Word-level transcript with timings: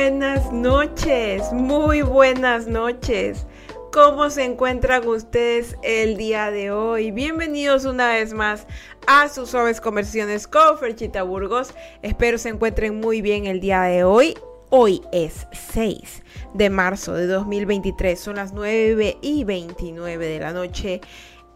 buenas 0.00 0.50
noches, 0.50 1.52
muy 1.52 2.00
buenas 2.00 2.66
noches. 2.66 3.46
¿Cómo 3.92 4.30
se 4.30 4.44
encuentran 4.44 5.06
ustedes 5.06 5.76
el 5.82 6.16
día 6.16 6.50
de 6.50 6.70
hoy? 6.70 7.10
Bienvenidos 7.10 7.84
una 7.84 8.08
vez 8.08 8.32
más 8.32 8.66
a 9.06 9.28
sus 9.28 9.50
suaves 9.50 9.78
conversiones 9.78 10.46
con 10.46 10.78
Ferchita 10.78 11.22
Burgos. 11.22 11.74
Espero 12.00 12.38
se 12.38 12.48
encuentren 12.48 12.98
muy 12.98 13.20
bien 13.20 13.44
el 13.44 13.60
día 13.60 13.82
de 13.82 14.02
hoy. 14.02 14.38
Hoy 14.70 15.02
es 15.12 15.46
6 15.52 16.22
de 16.54 16.70
marzo 16.70 17.12
de 17.12 17.26
2023, 17.26 18.18
son 18.18 18.36
las 18.36 18.54
9 18.54 19.18
y 19.20 19.44
29 19.44 20.26
de 20.26 20.40
la 20.40 20.54
noche 20.54 21.02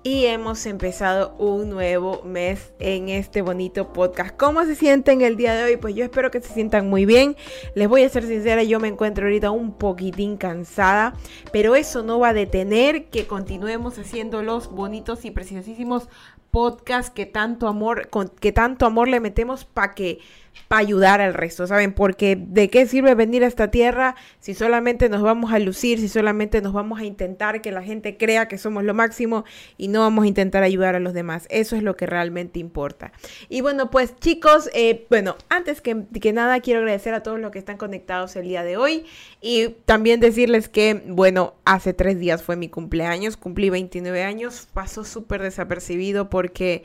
y 0.07 0.27
hemos 0.27 0.67
empezado 0.67 1.35
un 1.39 1.71
nuevo 1.71 2.23
mes 2.25 2.75
en 2.79 3.09
este 3.09 3.41
bonito 3.41 3.95
podcast. 3.95 4.37
¿Cómo 4.37 4.63
se 4.67 4.75
sienten 4.75 5.23
el 5.23 5.39
día 5.39 5.55
de 5.55 5.65
hoy? 5.65 5.77
Pues 5.79 5.95
yo 5.95 6.05
espero 6.05 6.31
que 6.31 6.43
se 6.43 6.53
sientan 6.53 6.91
muy 6.91 7.07
bien. 7.07 7.37
Les 7.75 7.89
voy 7.89 8.03
a 8.03 8.09
ser 8.11 8.25
sincera, 8.25 8.63
yo 8.63 8.79
me 8.81 8.89
encuentro 8.89 9.25
ahorita 9.25 9.51
un 9.51 9.73
poquitín 9.73 10.37
cansada, 10.37 11.15
pero 11.53 11.75
eso 11.75 12.03
no 12.03 12.19
va 12.19 12.29
a 12.29 12.35
detener 12.35 13.07
que 13.07 13.27
continuemos 13.27 13.99
haciendo 13.99 14.43
los 14.43 14.71
bonitos 14.71 15.25
y 15.25 15.31
preciosísimos 15.31 16.11
podcasts 16.51 17.11
que 17.11 17.25
tanto 17.25 17.67
amor, 17.67 18.11
que 18.41 18.53
tanto 18.53 18.85
amor 18.85 19.09
le 19.09 19.21
metemos 19.21 19.65
para 19.65 19.95
que 19.95 20.21
para 20.69 20.81
ayudar 20.81 21.21
al 21.21 21.35
resto, 21.35 21.67
¿saben? 21.67 21.93
Porque 21.93 22.37
de 22.37 22.69
qué 22.71 22.87
sirve 22.87 23.15
venir 23.15 23.45
a 23.45 23.47
esta 23.47 23.71
tierra 23.71 24.17
si 24.41 24.55
solamente 24.55 25.09
nos 25.09 25.23
vamos 25.23 25.53
a 25.53 25.59
lucir, 25.59 25.99
si 26.01 26.09
solamente 26.09 26.61
nos 26.61 26.73
vamos 26.73 27.01
a 27.01 27.05
intentar 27.05 27.61
que 27.61 27.71
la 27.71 27.83
gente 27.83 28.17
crea 28.17 28.49
que 28.49 28.59
somos 28.59 28.85
lo 28.85 28.95
máximo 28.95 29.45
y 29.77 29.89
no 29.89 30.01
vamos 30.01 30.25
a 30.25 30.29
intentar 30.29 30.63
ayudar 30.63 30.95
a 30.95 31.01
los 31.01 31.13
demás. 31.13 31.47
Eso 31.51 31.77
es 31.77 31.83
lo 31.83 31.97
que 31.97 32.07
realmente 32.07 32.59
importa. 32.59 33.13
Y 33.49 33.61
bueno, 33.61 33.91
pues 33.91 34.17
chicos, 34.17 34.71
eh, 34.75 35.07
bueno, 35.11 35.37
antes 35.49 35.81
que, 35.81 36.05
que 36.21 36.33
nada 36.33 36.61
quiero 36.61 36.81
agradecer 36.81 37.15
a 37.15 37.23
todos 37.23 37.39
los 37.39 37.51
que 37.51 37.59
están 37.59 37.77
conectados 37.77 38.37
el 38.37 38.49
día 38.49 38.65
de 38.65 38.77
hoy 38.77 39.07
y 39.41 39.69
también 39.85 40.21
decirles 40.21 40.69
que, 40.69 41.03
bueno, 41.07 41.55
hace 41.65 41.93
tres 41.93 42.19
días 42.19 42.43
fue 42.43 42.57
mi 42.57 42.69
cumpleaños, 42.69 43.37
cumplí 43.37 43.71
29 43.71 44.23
años, 44.23 44.69
pasó 44.73 45.05
súper 45.05 45.43
desapercibido 45.43 46.31
porque, 46.31 46.85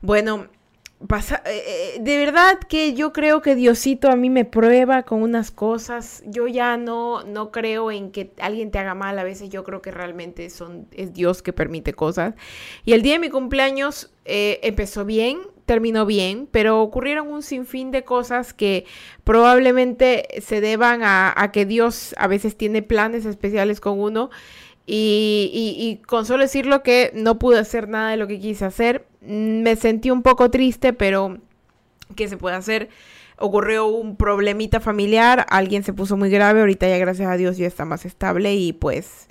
bueno, 0.00 0.48
eh, 1.02 1.38
eh, 1.46 1.98
de 2.00 2.18
verdad 2.18 2.58
que 2.68 2.94
yo 2.94 3.12
creo 3.12 3.42
que 3.42 3.54
Diosito 3.54 4.10
a 4.10 4.16
mí 4.16 4.30
me 4.30 4.44
prueba 4.44 5.02
con 5.02 5.22
unas 5.22 5.50
cosas. 5.50 6.22
Yo 6.26 6.46
ya 6.46 6.76
no, 6.76 7.24
no 7.24 7.50
creo 7.50 7.90
en 7.90 8.12
que 8.12 8.32
alguien 8.40 8.70
te 8.70 8.78
haga 8.78 8.94
mal. 8.94 9.18
A 9.18 9.24
veces 9.24 9.50
yo 9.50 9.64
creo 9.64 9.82
que 9.82 9.90
realmente 9.90 10.48
son, 10.50 10.86
es 10.92 11.12
Dios 11.12 11.42
que 11.42 11.52
permite 11.52 11.92
cosas. 11.92 12.34
Y 12.84 12.92
el 12.92 13.02
día 13.02 13.14
de 13.14 13.18
mi 13.18 13.30
cumpleaños 13.30 14.12
eh, 14.24 14.60
empezó 14.62 15.04
bien, 15.04 15.40
terminó 15.66 16.06
bien, 16.06 16.48
pero 16.50 16.80
ocurrieron 16.80 17.28
un 17.28 17.42
sinfín 17.42 17.90
de 17.90 18.04
cosas 18.04 18.54
que 18.54 18.84
probablemente 19.24 20.28
se 20.40 20.60
deban 20.60 21.02
a, 21.02 21.32
a 21.36 21.50
que 21.52 21.66
Dios 21.66 22.14
a 22.16 22.28
veces 22.28 22.56
tiene 22.56 22.82
planes 22.82 23.26
especiales 23.26 23.80
con 23.80 23.98
uno. 23.98 24.30
Y, 24.84 25.50
y, 25.78 26.04
con 26.06 26.26
solo 26.26 26.42
decirlo 26.42 26.82
que 26.82 27.12
no 27.14 27.38
pude 27.38 27.58
hacer 27.58 27.88
nada 27.88 28.10
de 28.10 28.16
lo 28.16 28.26
que 28.26 28.40
quise 28.40 28.64
hacer, 28.64 29.06
me 29.22 29.76
sentí 29.76 30.10
un 30.10 30.22
poco 30.22 30.50
triste, 30.50 30.92
pero 30.92 31.38
¿qué 32.16 32.28
se 32.28 32.36
puede 32.36 32.56
hacer? 32.56 32.88
Ocurrió 33.38 33.86
un 33.86 34.16
problemita 34.16 34.80
familiar, 34.80 35.46
alguien 35.48 35.84
se 35.84 35.92
puso 35.92 36.16
muy 36.16 36.30
grave, 36.30 36.60
ahorita 36.60 36.88
ya 36.88 36.98
gracias 36.98 37.28
a 37.28 37.36
Dios 37.36 37.56
ya 37.56 37.66
está 37.66 37.84
más 37.84 38.04
estable 38.04 38.54
y 38.54 38.72
pues 38.72 39.28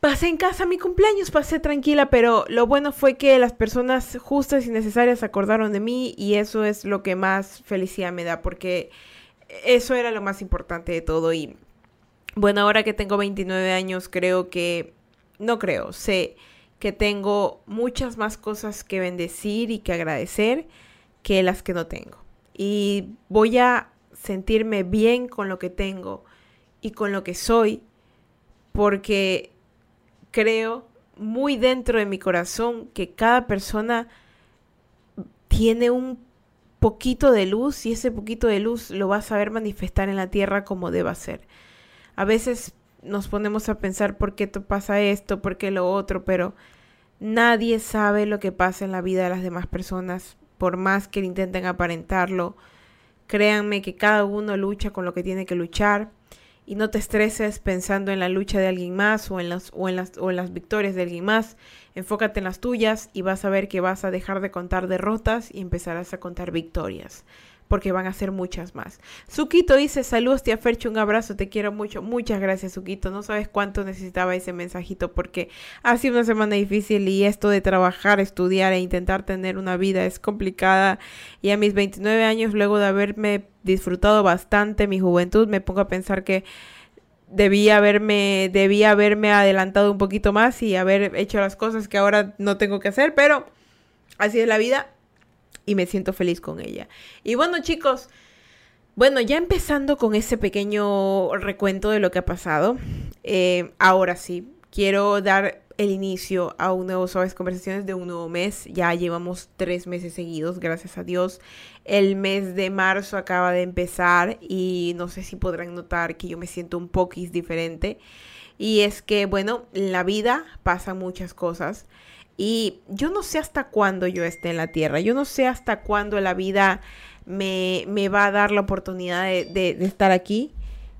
pasé 0.00 0.26
en 0.26 0.36
casa 0.36 0.66
mi 0.66 0.78
cumpleaños, 0.78 1.30
pasé 1.30 1.60
tranquila, 1.60 2.10
pero 2.10 2.44
lo 2.48 2.66
bueno 2.66 2.92
fue 2.92 3.16
que 3.16 3.38
las 3.38 3.52
personas 3.52 4.18
justas 4.20 4.66
y 4.66 4.70
necesarias 4.70 5.22
acordaron 5.22 5.72
de 5.72 5.80
mí 5.80 6.14
y 6.18 6.34
eso 6.34 6.64
es 6.64 6.84
lo 6.84 7.02
que 7.02 7.14
más 7.14 7.62
felicidad 7.64 8.12
me 8.12 8.24
da 8.24 8.42
porque 8.42 8.90
eso 9.64 9.94
era 9.94 10.10
lo 10.10 10.20
más 10.20 10.42
importante 10.42 10.92
de 10.92 11.02
todo 11.02 11.32
y 11.32 11.56
bueno, 12.34 12.62
ahora 12.62 12.82
que 12.82 12.94
tengo 12.94 13.16
29 13.16 13.72
años, 13.72 14.08
creo 14.08 14.48
que, 14.48 14.92
no 15.38 15.58
creo, 15.58 15.92
sé 15.92 16.36
que 16.82 16.90
tengo 16.90 17.62
muchas 17.64 18.16
más 18.16 18.36
cosas 18.36 18.82
que 18.82 18.98
bendecir 18.98 19.70
y 19.70 19.78
que 19.78 19.92
agradecer 19.92 20.66
que 21.22 21.44
las 21.44 21.62
que 21.62 21.74
no 21.74 21.86
tengo. 21.86 22.18
Y 22.54 23.10
voy 23.28 23.58
a 23.58 23.92
sentirme 24.12 24.82
bien 24.82 25.28
con 25.28 25.48
lo 25.48 25.60
que 25.60 25.70
tengo 25.70 26.24
y 26.80 26.90
con 26.90 27.12
lo 27.12 27.22
que 27.22 27.36
soy, 27.36 27.82
porque 28.72 29.52
creo 30.32 30.84
muy 31.16 31.56
dentro 31.56 32.00
de 32.00 32.06
mi 32.06 32.18
corazón 32.18 32.88
que 32.94 33.12
cada 33.12 33.46
persona 33.46 34.08
tiene 35.46 35.90
un 35.90 36.18
poquito 36.80 37.30
de 37.30 37.46
luz 37.46 37.86
y 37.86 37.92
ese 37.92 38.10
poquito 38.10 38.48
de 38.48 38.58
luz 38.58 38.90
lo 38.90 39.06
va 39.06 39.18
a 39.18 39.22
saber 39.22 39.52
manifestar 39.52 40.08
en 40.08 40.16
la 40.16 40.32
tierra 40.32 40.64
como 40.64 40.90
deba 40.90 41.14
ser. 41.14 41.46
A 42.16 42.24
veces 42.24 42.74
nos 43.04 43.28
ponemos 43.28 43.68
a 43.68 43.78
pensar 43.78 44.18
por 44.18 44.34
qué 44.34 44.48
pasa 44.48 45.00
esto, 45.00 45.40
por 45.40 45.58
qué 45.58 45.70
lo 45.70 45.88
otro, 45.88 46.24
pero 46.24 46.54
nadie 47.22 47.78
sabe 47.78 48.26
lo 48.26 48.40
que 48.40 48.52
pasa 48.52 48.84
en 48.84 48.92
la 48.92 49.00
vida 49.00 49.22
de 49.22 49.30
las 49.30 49.42
demás 49.42 49.66
personas, 49.66 50.36
por 50.58 50.76
más 50.76 51.08
que 51.08 51.20
intenten 51.20 51.66
aparentarlo. 51.66 52.56
Créanme 53.28 53.80
que 53.80 53.94
cada 53.94 54.24
uno 54.24 54.56
lucha 54.56 54.90
con 54.90 55.04
lo 55.04 55.14
que 55.14 55.22
tiene 55.22 55.46
que 55.46 55.54
luchar 55.54 56.10
y 56.66 56.74
no 56.74 56.90
te 56.90 56.98
estreses 56.98 57.60
pensando 57.60 58.12
en 58.12 58.20
la 58.20 58.28
lucha 58.28 58.58
de 58.58 58.66
alguien 58.66 58.94
más 58.94 59.30
o 59.30 59.40
en 59.40 59.48
las, 59.48 59.70
o 59.74 59.88
en 59.88 59.96
las, 59.96 60.18
o 60.18 60.30
en 60.30 60.36
las 60.36 60.52
victorias 60.52 60.94
de 60.94 61.02
alguien 61.02 61.24
más. 61.24 61.56
Enfócate 61.94 62.40
en 62.40 62.44
las 62.44 62.60
tuyas 62.60 63.10
y 63.12 63.22
vas 63.22 63.44
a 63.44 63.50
ver 63.50 63.68
que 63.68 63.80
vas 63.80 64.04
a 64.04 64.10
dejar 64.10 64.40
de 64.40 64.50
contar 64.50 64.88
derrotas 64.88 65.48
y 65.52 65.60
empezarás 65.60 66.12
a 66.14 66.20
contar 66.20 66.50
victorias 66.50 67.24
porque 67.72 67.90
van 67.90 68.06
a 68.06 68.12
ser 68.12 68.32
muchas 68.32 68.74
más. 68.74 69.00
Suquito 69.28 69.76
dice, 69.76 70.04
saludos 70.04 70.42
tía 70.42 70.58
Fercho, 70.58 70.90
un 70.90 70.98
abrazo, 70.98 71.36
te 71.36 71.48
quiero 71.48 71.72
mucho. 71.72 72.02
Muchas 72.02 72.38
gracias, 72.38 72.72
Suquito. 72.72 73.10
No 73.10 73.22
sabes 73.22 73.48
cuánto 73.48 73.82
necesitaba 73.82 74.34
ese 74.34 74.52
mensajito 74.52 75.12
porque 75.12 75.48
ha 75.82 75.96
sido 75.96 76.16
una 76.16 76.24
semana 76.24 76.56
difícil 76.56 77.08
y 77.08 77.24
esto 77.24 77.48
de 77.48 77.62
trabajar, 77.62 78.20
estudiar 78.20 78.74
e 78.74 78.80
intentar 78.80 79.24
tener 79.24 79.56
una 79.56 79.78
vida 79.78 80.04
es 80.04 80.18
complicada. 80.18 80.98
Y 81.40 81.48
a 81.48 81.56
mis 81.56 81.72
29 81.72 82.22
años, 82.24 82.52
luego 82.52 82.76
de 82.76 82.84
haberme 82.84 83.46
disfrutado 83.62 84.22
bastante 84.22 84.86
mi 84.86 85.00
juventud, 85.00 85.48
me 85.48 85.62
pongo 85.62 85.80
a 85.80 85.88
pensar 85.88 86.24
que 86.24 86.44
debía 87.32 87.78
haberme, 87.78 88.50
debía 88.52 88.92
haberme 88.92 89.32
adelantado 89.32 89.90
un 89.90 89.98
poquito 89.98 90.32
más 90.32 90.62
y 90.62 90.76
haber 90.76 91.16
hecho 91.16 91.40
las 91.40 91.56
cosas 91.56 91.88
que 91.88 91.98
ahora 91.98 92.34
no 92.38 92.58
tengo 92.58 92.78
que 92.78 92.88
hacer, 92.88 93.14
pero 93.14 93.46
así 94.18 94.40
es 94.40 94.46
la 94.46 94.58
vida 94.58 94.90
y 95.66 95.74
me 95.74 95.86
siento 95.86 96.12
feliz 96.12 96.40
con 96.40 96.60
ella. 96.60 96.88
Y 97.24 97.34
bueno 97.34 97.60
chicos, 97.60 98.08
bueno, 98.94 99.20
ya 99.20 99.38
empezando 99.38 99.96
con 99.96 100.14
ese 100.14 100.36
pequeño 100.36 101.34
recuento 101.36 101.90
de 101.90 101.98
lo 101.98 102.10
que 102.10 102.18
ha 102.18 102.26
pasado, 102.26 102.76
eh, 103.22 103.72
ahora 103.78 104.16
sí, 104.16 104.46
quiero 104.70 105.22
dar 105.22 105.62
el 105.82 105.90
inicio 105.90 106.54
a 106.58 106.72
un 106.72 106.86
nuevo 106.86 107.06
Suaves 107.08 107.34
Conversaciones 107.34 107.86
de 107.86 107.94
un 107.94 108.06
nuevo 108.06 108.28
mes. 108.28 108.64
Ya 108.66 108.94
llevamos 108.94 109.48
tres 109.56 109.86
meses 109.86 110.14
seguidos, 110.14 110.60
gracias 110.60 110.98
a 110.98 111.04
Dios. 111.04 111.40
El 111.84 112.16
mes 112.16 112.54
de 112.54 112.70
marzo 112.70 113.16
acaba 113.16 113.52
de 113.52 113.62
empezar 113.62 114.38
y 114.40 114.94
no 114.96 115.08
sé 115.08 115.22
si 115.22 115.36
podrán 115.36 115.74
notar 115.74 116.16
que 116.16 116.28
yo 116.28 116.38
me 116.38 116.46
siento 116.46 116.78
un 116.78 116.88
poquis 116.88 117.32
diferente. 117.32 117.98
Y 118.58 118.80
es 118.80 119.02
que, 119.02 119.26
bueno, 119.26 119.66
en 119.74 119.92
la 119.92 120.04
vida 120.04 120.44
pasan 120.62 120.98
muchas 120.98 121.34
cosas. 121.34 121.86
Y 122.36 122.80
yo 122.88 123.10
no 123.10 123.22
sé 123.22 123.38
hasta 123.38 123.68
cuándo 123.68 124.06
yo 124.06 124.24
esté 124.24 124.50
en 124.50 124.56
la 124.56 124.68
tierra, 124.68 125.00
yo 125.00 125.14
no 125.14 125.24
sé 125.24 125.46
hasta 125.46 125.82
cuándo 125.82 126.18
la 126.20 126.34
vida 126.34 126.80
me, 127.26 127.84
me 127.88 128.08
va 128.08 128.26
a 128.26 128.30
dar 128.30 128.50
la 128.50 128.62
oportunidad 128.62 129.24
de, 129.24 129.44
de, 129.52 129.84
estar 129.84 130.10
aquí. 130.10 130.52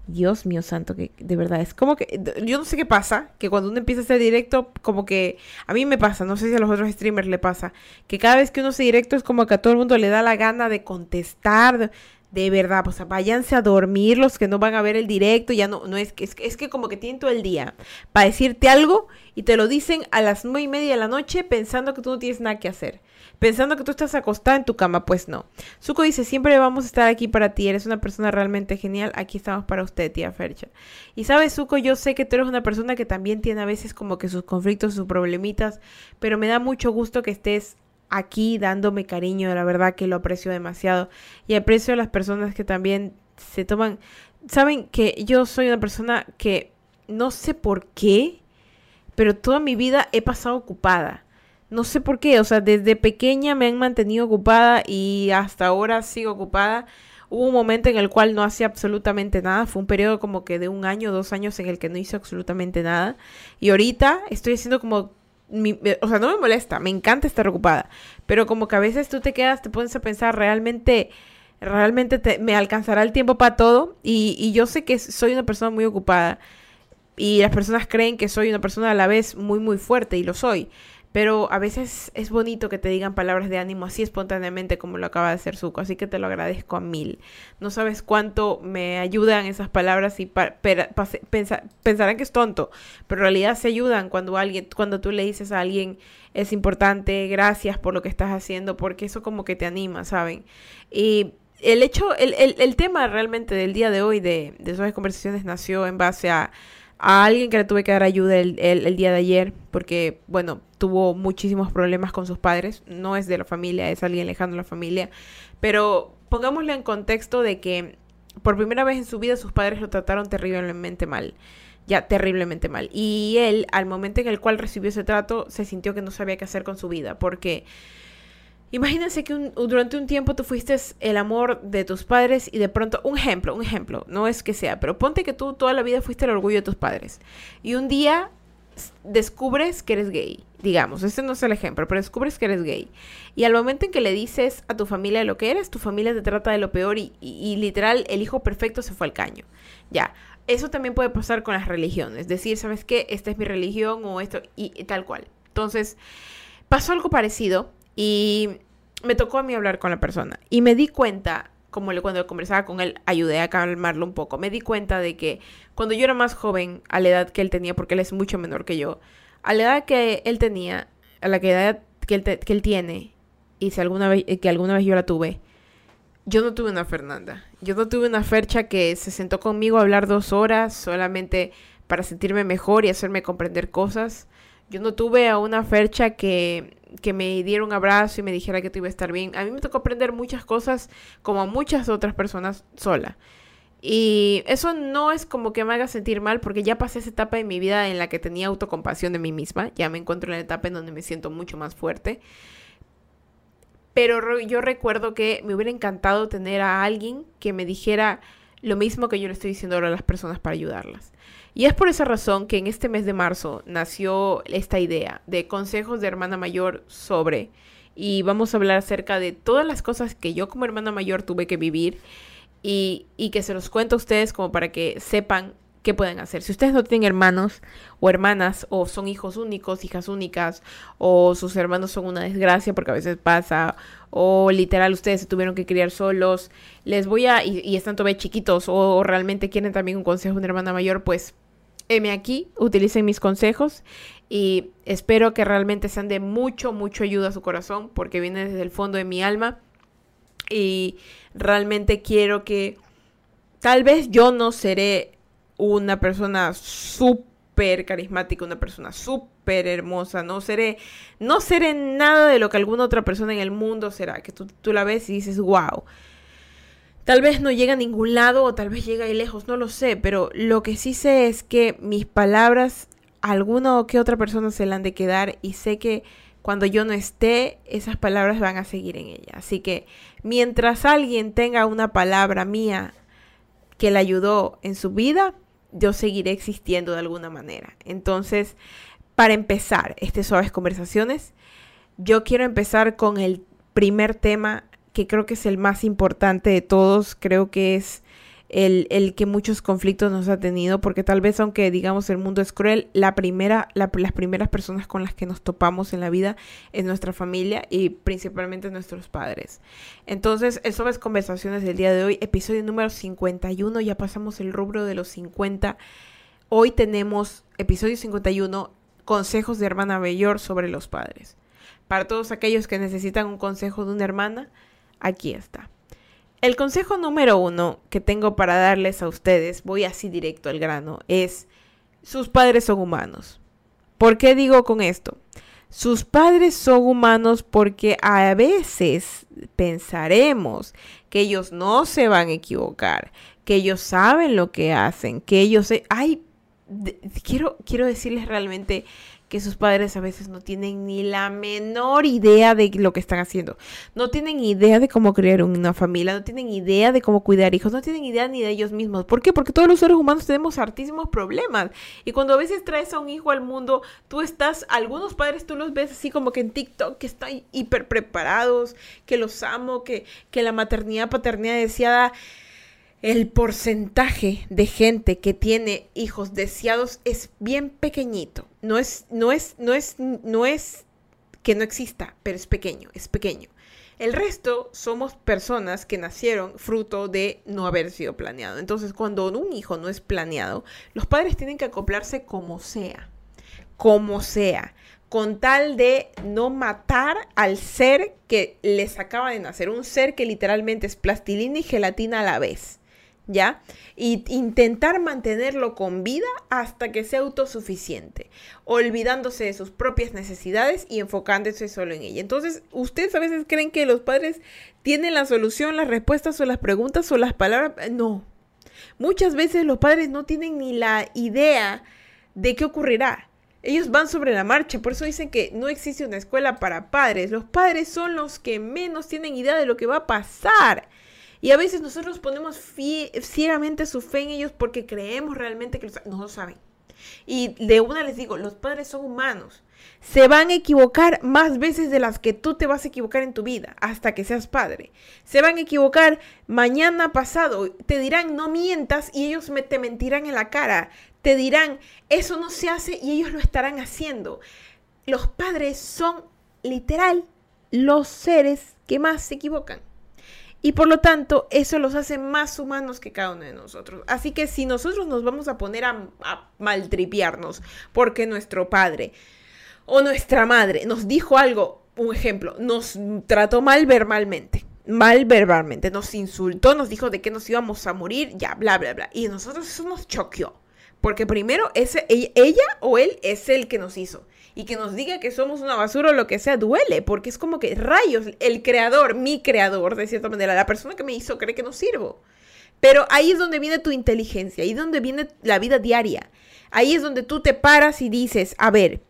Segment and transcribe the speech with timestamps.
[0.06, 3.48] Dios mío santo, que de verdad es como que yo no sé qué pasa, que
[3.48, 6.54] cuando uno empieza a hacer directo, como que a mí me pasa, no sé si
[6.54, 7.72] a los otros streamers le pasa,
[8.08, 10.08] que cada vez que uno hace directo es como que a todo el mundo le
[10.08, 11.92] da la gana de contestar,
[12.32, 15.68] de verdad, pues váyanse a dormir los que no van a ver el directo, ya
[15.68, 17.74] no, no es que, es, es que como que tienen todo el día
[18.12, 21.44] para decirte algo y te lo dicen a las nueve y media de la noche
[21.44, 23.00] pensando que tú no tienes nada que hacer,
[23.42, 25.46] pensando que tú estás acostada en tu cama, pues no.
[25.82, 29.36] Zuko dice, siempre vamos a estar aquí para ti, eres una persona realmente genial, aquí
[29.36, 30.68] estamos para usted, tía Fercha.
[31.16, 33.94] Y sabes, Zuko, yo sé que tú eres una persona que también tiene a veces
[33.94, 35.80] como que sus conflictos, sus problemitas,
[36.20, 37.74] pero me da mucho gusto que estés
[38.10, 41.08] aquí dándome cariño, la verdad que lo aprecio demasiado
[41.48, 43.98] y aprecio a las personas que también se toman,
[44.46, 46.70] saben que yo soy una persona que
[47.08, 48.38] no sé por qué,
[49.16, 51.24] pero toda mi vida he pasado ocupada.
[51.72, 56.02] No sé por qué, o sea, desde pequeña me han mantenido ocupada y hasta ahora
[56.02, 56.86] sigo ocupada.
[57.30, 59.64] Hubo un momento en el cual no hacía absolutamente nada.
[59.66, 62.16] Fue un periodo como que de un año, dos años en el que no hizo
[62.18, 63.16] absolutamente nada.
[63.58, 65.12] Y ahorita estoy haciendo como...
[66.02, 67.88] o sea, no me molesta, me encanta estar ocupada.
[68.26, 71.10] Pero como que a veces tú te quedas, te pones a pensar realmente
[71.62, 75.84] realmente me alcanzará el tiempo para todo y, yo sé que soy una persona muy
[75.84, 76.38] ocupada
[77.16, 80.24] y las personas creen que soy una persona a la vez muy muy fuerte y
[80.24, 80.68] lo soy.
[81.12, 85.06] Pero a veces es bonito que te digan palabras de ánimo así espontáneamente como lo
[85.06, 87.18] acaba de hacer Zuko, así que te lo agradezco a mil.
[87.60, 92.70] No sabes cuánto me ayudan esas palabras y pensarán que es tonto,
[93.06, 95.98] pero en realidad se ayudan cuando alguien, cuando tú le dices a alguien
[96.32, 100.44] es importante, gracias por lo que estás haciendo, porque eso como que te anima, ¿saben?
[100.90, 105.44] Y el hecho, el, el, tema realmente del día de hoy de, de esas conversaciones
[105.44, 106.50] nació en base a
[107.02, 110.60] a alguien que le tuve que dar ayuda el, el, día de ayer, porque, bueno,
[110.82, 112.82] tuvo muchísimos problemas con sus padres.
[112.88, 115.10] No es de la familia, es alguien lejano de la familia.
[115.60, 117.98] Pero pongámosle en contexto de que
[118.42, 121.34] por primera vez en su vida sus padres lo trataron terriblemente mal.
[121.86, 122.90] Ya, terriblemente mal.
[122.92, 126.36] Y él, al momento en el cual recibió ese trato, se sintió que no sabía
[126.36, 127.64] qué hacer con su vida, porque
[128.74, 133.02] Imagínense que durante un tiempo tú fuiste el amor de tus padres y de pronto,
[133.04, 136.00] un ejemplo, un ejemplo, no es que sea, pero ponte que tú toda la vida
[136.00, 137.20] fuiste el orgullo de tus padres
[137.62, 138.30] y un día
[139.04, 142.88] descubres que eres gay, digamos, este no es el ejemplo, pero descubres que eres gay
[143.34, 146.14] y al momento en que le dices a tu familia lo que eres, tu familia
[146.14, 147.12] te trata de lo peor y,
[147.56, 149.44] literal el hijo perfecto se fue al caño.
[149.90, 150.14] Ya,
[150.46, 153.06] eso también puede pasar con las religiones, decir, ¿sabes qué?
[153.10, 155.26] Esta es mi religión o esto y tal cual.
[155.48, 155.96] Entonces,
[156.68, 158.58] pasó algo parecido y
[159.04, 160.38] me tocó a mí hablar con la persona.
[160.50, 164.38] Y me di cuenta, como cuando conversaba con él, ayudé a calmarlo un poco.
[164.38, 165.40] Me di cuenta de que
[165.74, 168.38] cuando yo era más joven, a la edad que él tenía, porque él es mucho
[168.38, 169.00] menor que yo,
[169.42, 170.86] a la edad que él tenía,
[171.22, 173.14] a la edad que él, tiene,
[173.58, 175.40] y si alguna vez, que alguna vez yo la tuve,
[176.26, 177.42] yo no tuve una Fernanda.
[177.62, 181.52] Yo no tuve una Fercha que se sentó conmigo a hablar dos horas solamente
[181.86, 184.28] para sentirme mejor y hacerme comprender cosas.
[184.68, 188.60] Yo no tuve a una Fercha que que me diera un abrazo y me dijera
[188.60, 189.34] que te iba a estar bien.
[189.36, 190.90] A mí me tocó aprender muchas cosas
[191.22, 193.16] como a muchas otras personas sola.
[193.80, 197.36] Y eso no es como que me haga sentir mal porque ya pasé esa etapa
[197.36, 199.72] de mi vida en la que tenía autocompasión de mí misma.
[199.74, 202.20] Ya me encuentro en la etapa en donde me siento mucho más fuerte.
[203.92, 208.20] Pero yo recuerdo que me hubiera encantado tener a alguien que me dijera
[208.62, 211.12] lo mismo que yo le estoy diciendo ahora a las personas para ayudarlas.
[211.54, 215.46] Y es por esa razón que en este mes de marzo nació esta idea de
[215.46, 217.50] consejos de hermana mayor sobre,
[217.94, 221.46] y vamos a hablar acerca de todas las cosas que yo como hermana mayor tuve
[221.46, 221.98] que vivir
[222.62, 225.52] y, y que se los cuento a ustedes como para que sepan
[225.82, 226.42] qué pueden hacer.
[226.42, 227.60] Si ustedes no tienen hermanos
[228.00, 230.62] o hermanas o son hijos únicos, hijas únicas
[230.98, 233.76] o sus hermanos son una desgracia porque a veces pasa
[234.10, 236.50] o literal ustedes se tuvieron que criar solos,
[236.84, 240.46] les voy a y, están todavía chiquitos o, realmente quieren también un consejo de una
[240.46, 241.34] hermana mayor, pues
[241.96, 243.82] heme aquí, utilicen mis consejos
[244.28, 248.62] y espero que realmente sean de mucho, mucho ayuda a su corazón porque viene desde
[248.62, 249.58] el fondo de mi alma
[250.48, 250.96] y
[251.34, 252.78] realmente quiero que
[253.60, 255.12] tal vez yo no seré
[255.56, 260.78] una persona súper carismática, una persona súper hermosa, no seré,
[261.18, 264.46] no seré nada de lo que alguna otra persona en el mundo será, que tú,
[264.60, 265.84] tú la ves y dices, wow.
[267.04, 269.68] Tal vez no llega a ningún lado o tal vez llega ahí lejos, no lo
[269.68, 272.88] sé, pero lo que sí sé es que mis palabras,
[273.20, 276.04] alguna o que otra persona se la han de quedar y sé que
[276.42, 279.32] cuando yo no esté, esas palabras van a seguir en ella.
[279.34, 279.86] Así que
[280.22, 282.94] mientras alguien tenga una palabra mía
[283.78, 285.34] que le ayudó en su vida,
[285.72, 287.74] yo seguiré existiendo de alguna manera.
[287.84, 288.56] Entonces,
[289.14, 291.32] para empezar estas suaves conversaciones,
[291.96, 296.60] yo quiero empezar con el primer tema que creo que es el más importante de
[296.60, 298.02] todos, creo que es
[298.52, 302.52] el, que muchos conflictos nos ha tenido, porque tal vez aunque digamos el mundo es
[302.52, 306.36] cruel, la primera, las primeras personas con las que nos topamos en la vida
[306.72, 309.62] es nuestra familia y principalmente nuestros padres.
[310.06, 314.84] Entonces, eso es conversaciones del día de hoy, episodio número 51, ya pasamos el rubro
[314.84, 315.78] de los 50.
[316.50, 318.70] Hoy tenemos episodio 51,
[319.06, 321.38] consejos de hermana mayor sobre los padres.
[321.88, 324.50] Para todos aquellos que necesitan un consejo de una hermana,
[325.02, 325.68] aquí está.
[326.40, 330.98] El consejo número uno que tengo para darles a ustedes, voy así directo al grano,
[331.06, 331.46] es
[332.02, 333.40] sus padres son humanos.
[333.96, 335.18] ¿Por qué digo con esto?
[335.70, 340.74] Sus padres son humanos porque a veces pensaremos
[341.08, 343.12] que ellos no se van a equivocar,
[343.44, 345.72] que ellos saben lo que hacen, que ellos...
[345.88, 346.22] Ay,
[347.22, 348.84] quiero, quiero decirles realmente
[349.32, 353.18] que sus padres a veces no tienen ni la menor idea de lo que están
[353.18, 353.56] haciendo.
[353.94, 357.72] No tienen idea de cómo crear una familia, no tienen idea de cómo cuidar hijos,
[357.72, 359.06] no tienen idea ni de ellos mismos.
[359.06, 359.32] ¿Por qué?
[359.32, 361.70] Porque todos los seres humanos tenemos hartísimos problemas.
[362.04, 365.56] Y cuando a veces traes a un hijo al mundo, tú estás, algunos padres tú
[365.56, 370.04] los ves así como que en TikTok, que están hiper preparados, que los amo, que,
[370.30, 372.12] que la maternidad, paternidad deseada
[373.02, 378.46] el porcentaje de gente que tiene hijos deseados es bien pequeñito.
[378.62, 380.84] No es, no es, no es, no es
[381.42, 383.48] que no exista, pero es pequeño, es pequeño.
[383.98, 388.58] El resto somos personas que nacieron fruto de no haber sido planeado.
[388.58, 393.10] Entonces, cuando un hijo no es planeado, los padres tienen que acoplarse como sea,
[393.76, 394.74] como sea,
[395.08, 400.24] con tal de no matar al ser que les acaba de nacer, un ser que
[400.24, 402.78] literalmente es plastilina y gelatina a la vez.
[403.26, 403.62] ¿Ya?
[403.96, 408.30] Y intentar mantenerlo con vida hasta que sea autosuficiente,
[408.64, 412.20] olvidándose de sus propias necesidades y enfocándose solo en ella.
[412.20, 414.40] Entonces, ustedes a veces creen que los padres
[414.82, 417.90] tienen la solución, las respuestas o las preguntas o las palabras.
[417.90, 418.24] No.
[418.98, 421.82] Muchas veces los padres no tienen ni la idea
[422.34, 423.28] de qué ocurrirá.
[423.62, 427.30] Ellos van sobre la marcha, por eso dicen que no existe una escuela para padres.
[427.30, 430.88] Los padres son los que menos tienen idea de lo que va a pasar.
[431.42, 436.18] Y a veces nosotros ponemos ciegamente su fe en ellos porque creemos realmente que no
[436.18, 436.56] lo saben.
[437.26, 439.64] Y de una les digo, los padres son humanos.
[440.00, 443.34] Se van a equivocar más veces de las que tú te vas a equivocar en
[443.34, 444.92] tu vida hasta que seas padre.
[445.24, 447.72] Se van a equivocar mañana pasado.
[447.72, 450.90] Te dirán no mientas y ellos me, te mentirán en la cara.
[451.22, 454.38] Te dirán eso no se hace y ellos lo estarán haciendo.
[455.06, 456.24] Los padres son
[456.62, 457.24] literal
[457.72, 459.80] los seres que más se equivocan.
[460.64, 464.02] Y por lo tanto, eso los hace más humanos que cada uno de nosotros.
[464.06, 466.08] Así que si nosotros nos vamos a poner a,
[466.58, 469.12] maltripiarnos porque nuestro padre
[469.86, 476.14] o nuestra madre nos dijo algo, un ejemplo, nos trató mal verbalmente, mal verbalmente, nos
[476.14, 479.10] insultó, nos dijo de que nos íbamos a morir, ya, bla, bla, bla.
[479.12, 480.54] Y nosotros eso nos choqueó.
[481.00, 485.20] Porque primero ese, ella o él es el que nos hizo y que nos diga
[485.20, 488.62] que somos una basura o lo que sea, duele, porque es como que rayos, el
[488.62, 492.20] creador, mi creador, de cierta manera, la persona que me hizo cree que no sirvo.
[492.80, 496.30] Pero ahí es donde viene tu inteligencia, ahí es donde viene la vida diaria.
[496.70, 499.00] Ahí es donde tú te paras y dices, a ver,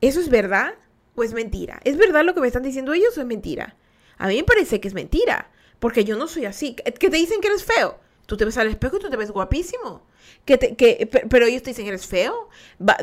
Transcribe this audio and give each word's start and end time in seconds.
¿eso 0.00 0.20
es 0.20 0.28
verdad 0.28 0.74
o 1.14 1.24
es 1.24 1.32
mentira? 1.32 1.80
¿Es 1.84 1.96
verdad 1.96 2.24
lo 2.24 2.34
que 2.34 2.40
me 2.40 2.46
están 2.46 2.62
diciendo 2.62 2.92
ellos 2.92 3.16
o 3.16 3.20
es 3.20 3.26
mentira? 3.26 3.76
A 4.18 4.28
mí 4.28 4.36
me 4.36 4.44
parece 4.44 4.80
que 4.80 4.88
es 4.88 4.94
mentira, 4.94 5.50
porque 5.78 6.04
yo 6.04 6.16
no 6.16 6.28
soy 6.28 6.44
así. 6.44 6.74
Que 6.74 7.10
te 7.10 7.16
dicen 7.16 7.40
que 7.40 7.48
eres 7.48 7.64
feo. 7.64 7.98
Tú 8.26 8.36
te 8.36 8.44
ves 8.44 8.58
al 8.58 8.68
espejo 8.68 8.96
y 8.96 9.00
tú 9.00 9.10
te 9.10 9.16
ves 9.16 9.30
guapísimo. 9.30 10.06
Que 10.44 10.58
que, 10.58 11.08
pero 11.28 11.46
ellos 11.46 11.62
te 11.62 11.70
dicen 11.70 11.86
eres 11.86 12.06
feo. 12.06 12.48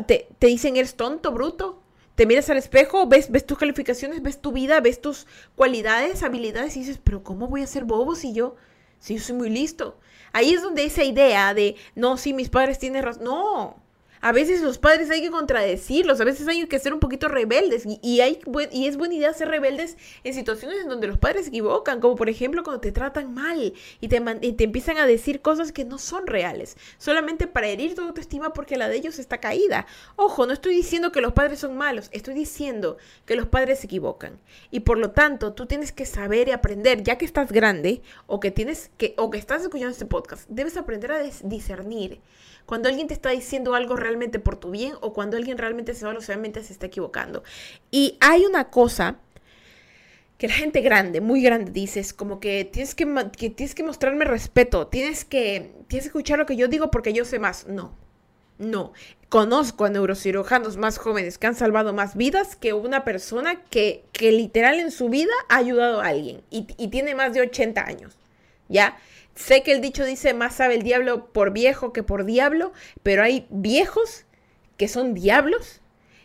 te, 0.06 0.28
te 0.38 0.46
dicen 0.46 0.76
eres 0.76 0.94
tonto, 0.94 1.32
bruto 1.32 1.81
te 2.14 2.26
miras 2.26 2.50
al 2.50 2.58
espejo, 2.58 3.06
ves, 3.06 3.30
ves 3.30 3.46
tus 3.46 3.58
calificaciones, 3.58 4.22
ves 4.22 4.40
tu 4.40 4.52
vida, 4.52 4.80
ves 4.80 5.00
tus 5.00 5.26
cualidades, 5.56 6.22
habilidades 6.22 6.76
y 6.76 6.80
dices, 6.80 7.00
pero 7.02 7.22
¿cómo 7.22 7.48
voy 7.48 7.62
a 7.62 7.66
ser 7.66 7.84
bobo 7.84 8.14
si 8.14 8.32
yo, 8.32 8.56
si 8.98 9.16
yo 9.16 9.20
soy 9.20 9.36
muy 9.36 9.50
listo? 9.50 9.98
Ahí 10.32 10.52
es 10.54 10.62
donde 10.62 10.84
esa 10.84 11.04
idea 11.04 11.54
de, 11.54 11.76
no, 11.94 12.16
si 12.16 12.32
mis 12.32 12.48
padres 12.48 12.78
tienen 12.78 13.02
razón, 13.02 13.24
no, 13.24 13.81
a 14.22 14.30
veces 14.30 14.62
los 14.62 14.78
padres 14.78 15.10
hay 15.10 15.20
que 15.20 15.30
contradecirlos, 15.30 16.20
a 16.20 16.24
veces 16.24 16.46
hay 16.46 16.64
que 16.66 16.78
ser 16.78 16.94
un 16.94 17.00
poquito 17.00 17.26
rebeldes 17.26 17.82
y, 17.84 18.20
hay, 18.20 18.38
y 18.70 18.86
es 18.86 18.96
buena 18.96 19.14
idea 19.14 19.32
ser 19.34 19.48
rebeldes 19.48 19.96
en 20.22 20.32
situaciones 20.32 20.80
en 20.80 20.88
donde 20.88 21.08
los 21.08 21.18
padres 21.18 21.44
se 21.44 21.48
equivocan, 21.48 22.00
como 22.00 22.14
por 22.14 22.28
ejemplo 22.28 22.62
cuando 22.62 22.80
te 22.80 22.92
tratan 22.92 23.34
mal 23.34 23.74
y 24.00 24.08
te, 24.08 24.22
y 24.40 24.52
te 24.52 24.64
empiezan 24.64 24.98
a 24.98 25.06
decir 25.06 25.42
cosas 25.42 25.72
que 25.72 25.84
no 25.84 25.98
son 25.98 26.28
reales, 26.28 26.76
solamente 26.98 27.48
para 27.48 27.66
herir 27.66 27.96
tu 27.96 28.02
autoestima 28.02 28.52
porque 28.52 28.76
la 28.76 28.88
de 28.88 28.96
ellos 28.96 29.18
está 29.18 29.38
caída. 29.38 29.86
Ojo, 30.14 30.46
no 30.46 30.52
estoy 30.52 30.76
diciendo 30.76 31.10
que 31.10 31.20
los 31.20 31.32
padres 31.32 31.58
son 31.58 31.76
malos, 31.76 32.08
estoy 32.12 32.34
diciendo 32.34 32.98
que 33.26 33.34
los 33.34 33.48
padres 33.48 33.80
se 33.80 33.86
equivocan 33.86 34.38
y 34.70 34.80
por 34.80 34.98
lo 34.98 35.10
tanto 35.10 35.52
tú 35.52 35.66
tienes 35.66 35.90
que 35.90 36.06
saber 36.06 36.46
y 36.46 36.52
aprender, 36.52 37.02
ya 37.02 37.18
que 37.18 37.24
estás 37.24 37.50
grande 37.50 38.02
o 38.28 38.38
que 38.38 38.52
tienes 38.52 38.92
que 38.98 39.14
o 39.18 39.30
que 39.30 39.38
estás 39.38 39.62
escuchando 39.62 39.90
este 39.90 40.06
podcast, 40.06 40.48
debes 40.48 40.76
aprender 40.76 41.10
a 41.10 41.22
discernir 41.42 42.20
cuando 42.66 42.88
alguien 42.88 43.08
te 43.08 43.14
está 43.14 43.30
diciendo 43.30 43.74
algo 43.74 43.96
realmente 43.96 44.11
por 44.38 44.56
tu 44.56 44.70
bien 44.70 44.94
o 45.00 45.12
cuando 45.12 45.36
alguien 45.36 45.58
realmente 45.58 45.94
se 45.94 46.00
solamente 46.00 46.62
se 46.62 46.72
está 46.72 46.86
equivocando. 46.86 47.42
Y 47.90 48.16
hay 48.20 48.44
una 48.44 48.70
cosa 48.70 49.16
que 50.38 50.48
la 50.48 50.54
gente 50.54 50.80
grande, 50.80 51.20
muy 51.20 51.40
grande, 51.40 51.70
dice, 51.70 52.00
es 52.00 52.12
como 52.12 52.40
que 52.40 52.64
tienes 52.64 52.96
que, 52.96 53.06
tienes 53.50 53.76
que 53.76 53.84
mostrarme 53.84 54.24
respeto, 54.24 54.88
tienes 54.88 55.24
que, 55.24 55.72
tienes 55.86 56.04
que 56.04 56.08
escuchar 56.08 56.38
lo 56.38 56.46
que 56.46 56.56
yo 56.56 56.66
digo 56.66 56.90
porque 56.90 57.12
yo 57.12 57.24
sé 57.24 57.38
más. 57.38 57.68
No, 57.68 57.94
no. 58.58 58.92
Conozco 59.28 59.84
a 59.84 59.90
neurocirujanos 59.90 60.76
más 60.76 60.98
jóvenes 60.98 61.38
que 61.38 61.46
han 61.46 61.54
salvado 61.54 61.92
más 61.92 62.16
vidas 62.16 62.56
que 62.56 62.72
una 62.72 63.04
persona 63.04 63.62
que, 63.64 64.04
que 64.12 64.32
literal 64.32 64.80
en 64.80 64.90
su 64.90 65.08
vida 65.08 65.32
ha 65.48 65.56
ayudado 65.58 66.00
a 66.00 66.08
alguien 66.08 66.42
y, 66.50 66.66
y 66.76 66.88
tiene 66.88 67.14
más 67.14 67.34
de 67.34 67.42
80 67.42 67.80
años. 67.86 68.18
¿Ya? 68.68 68.96
Sé 69.34 69.62
que 69.62 69.72
el 69.72 69.80
dicho 69.80 70.04
dice 70.04 70.34
más 70.34 70.56
sabe 70.56 70.74
el 70.74 70.82
diablo 70.82 71.32
por 71.32 71.52
viejo 71.52 71.92
que 71.92 72.02
por 72.02 72.24
diablo, 72.24 72.72
pero 73.02 73.22
hay 73.22 73.46
viejos 73.50 74.24
que 74.76 74.88
son 74.88 75.14
diablos 75.14 75.80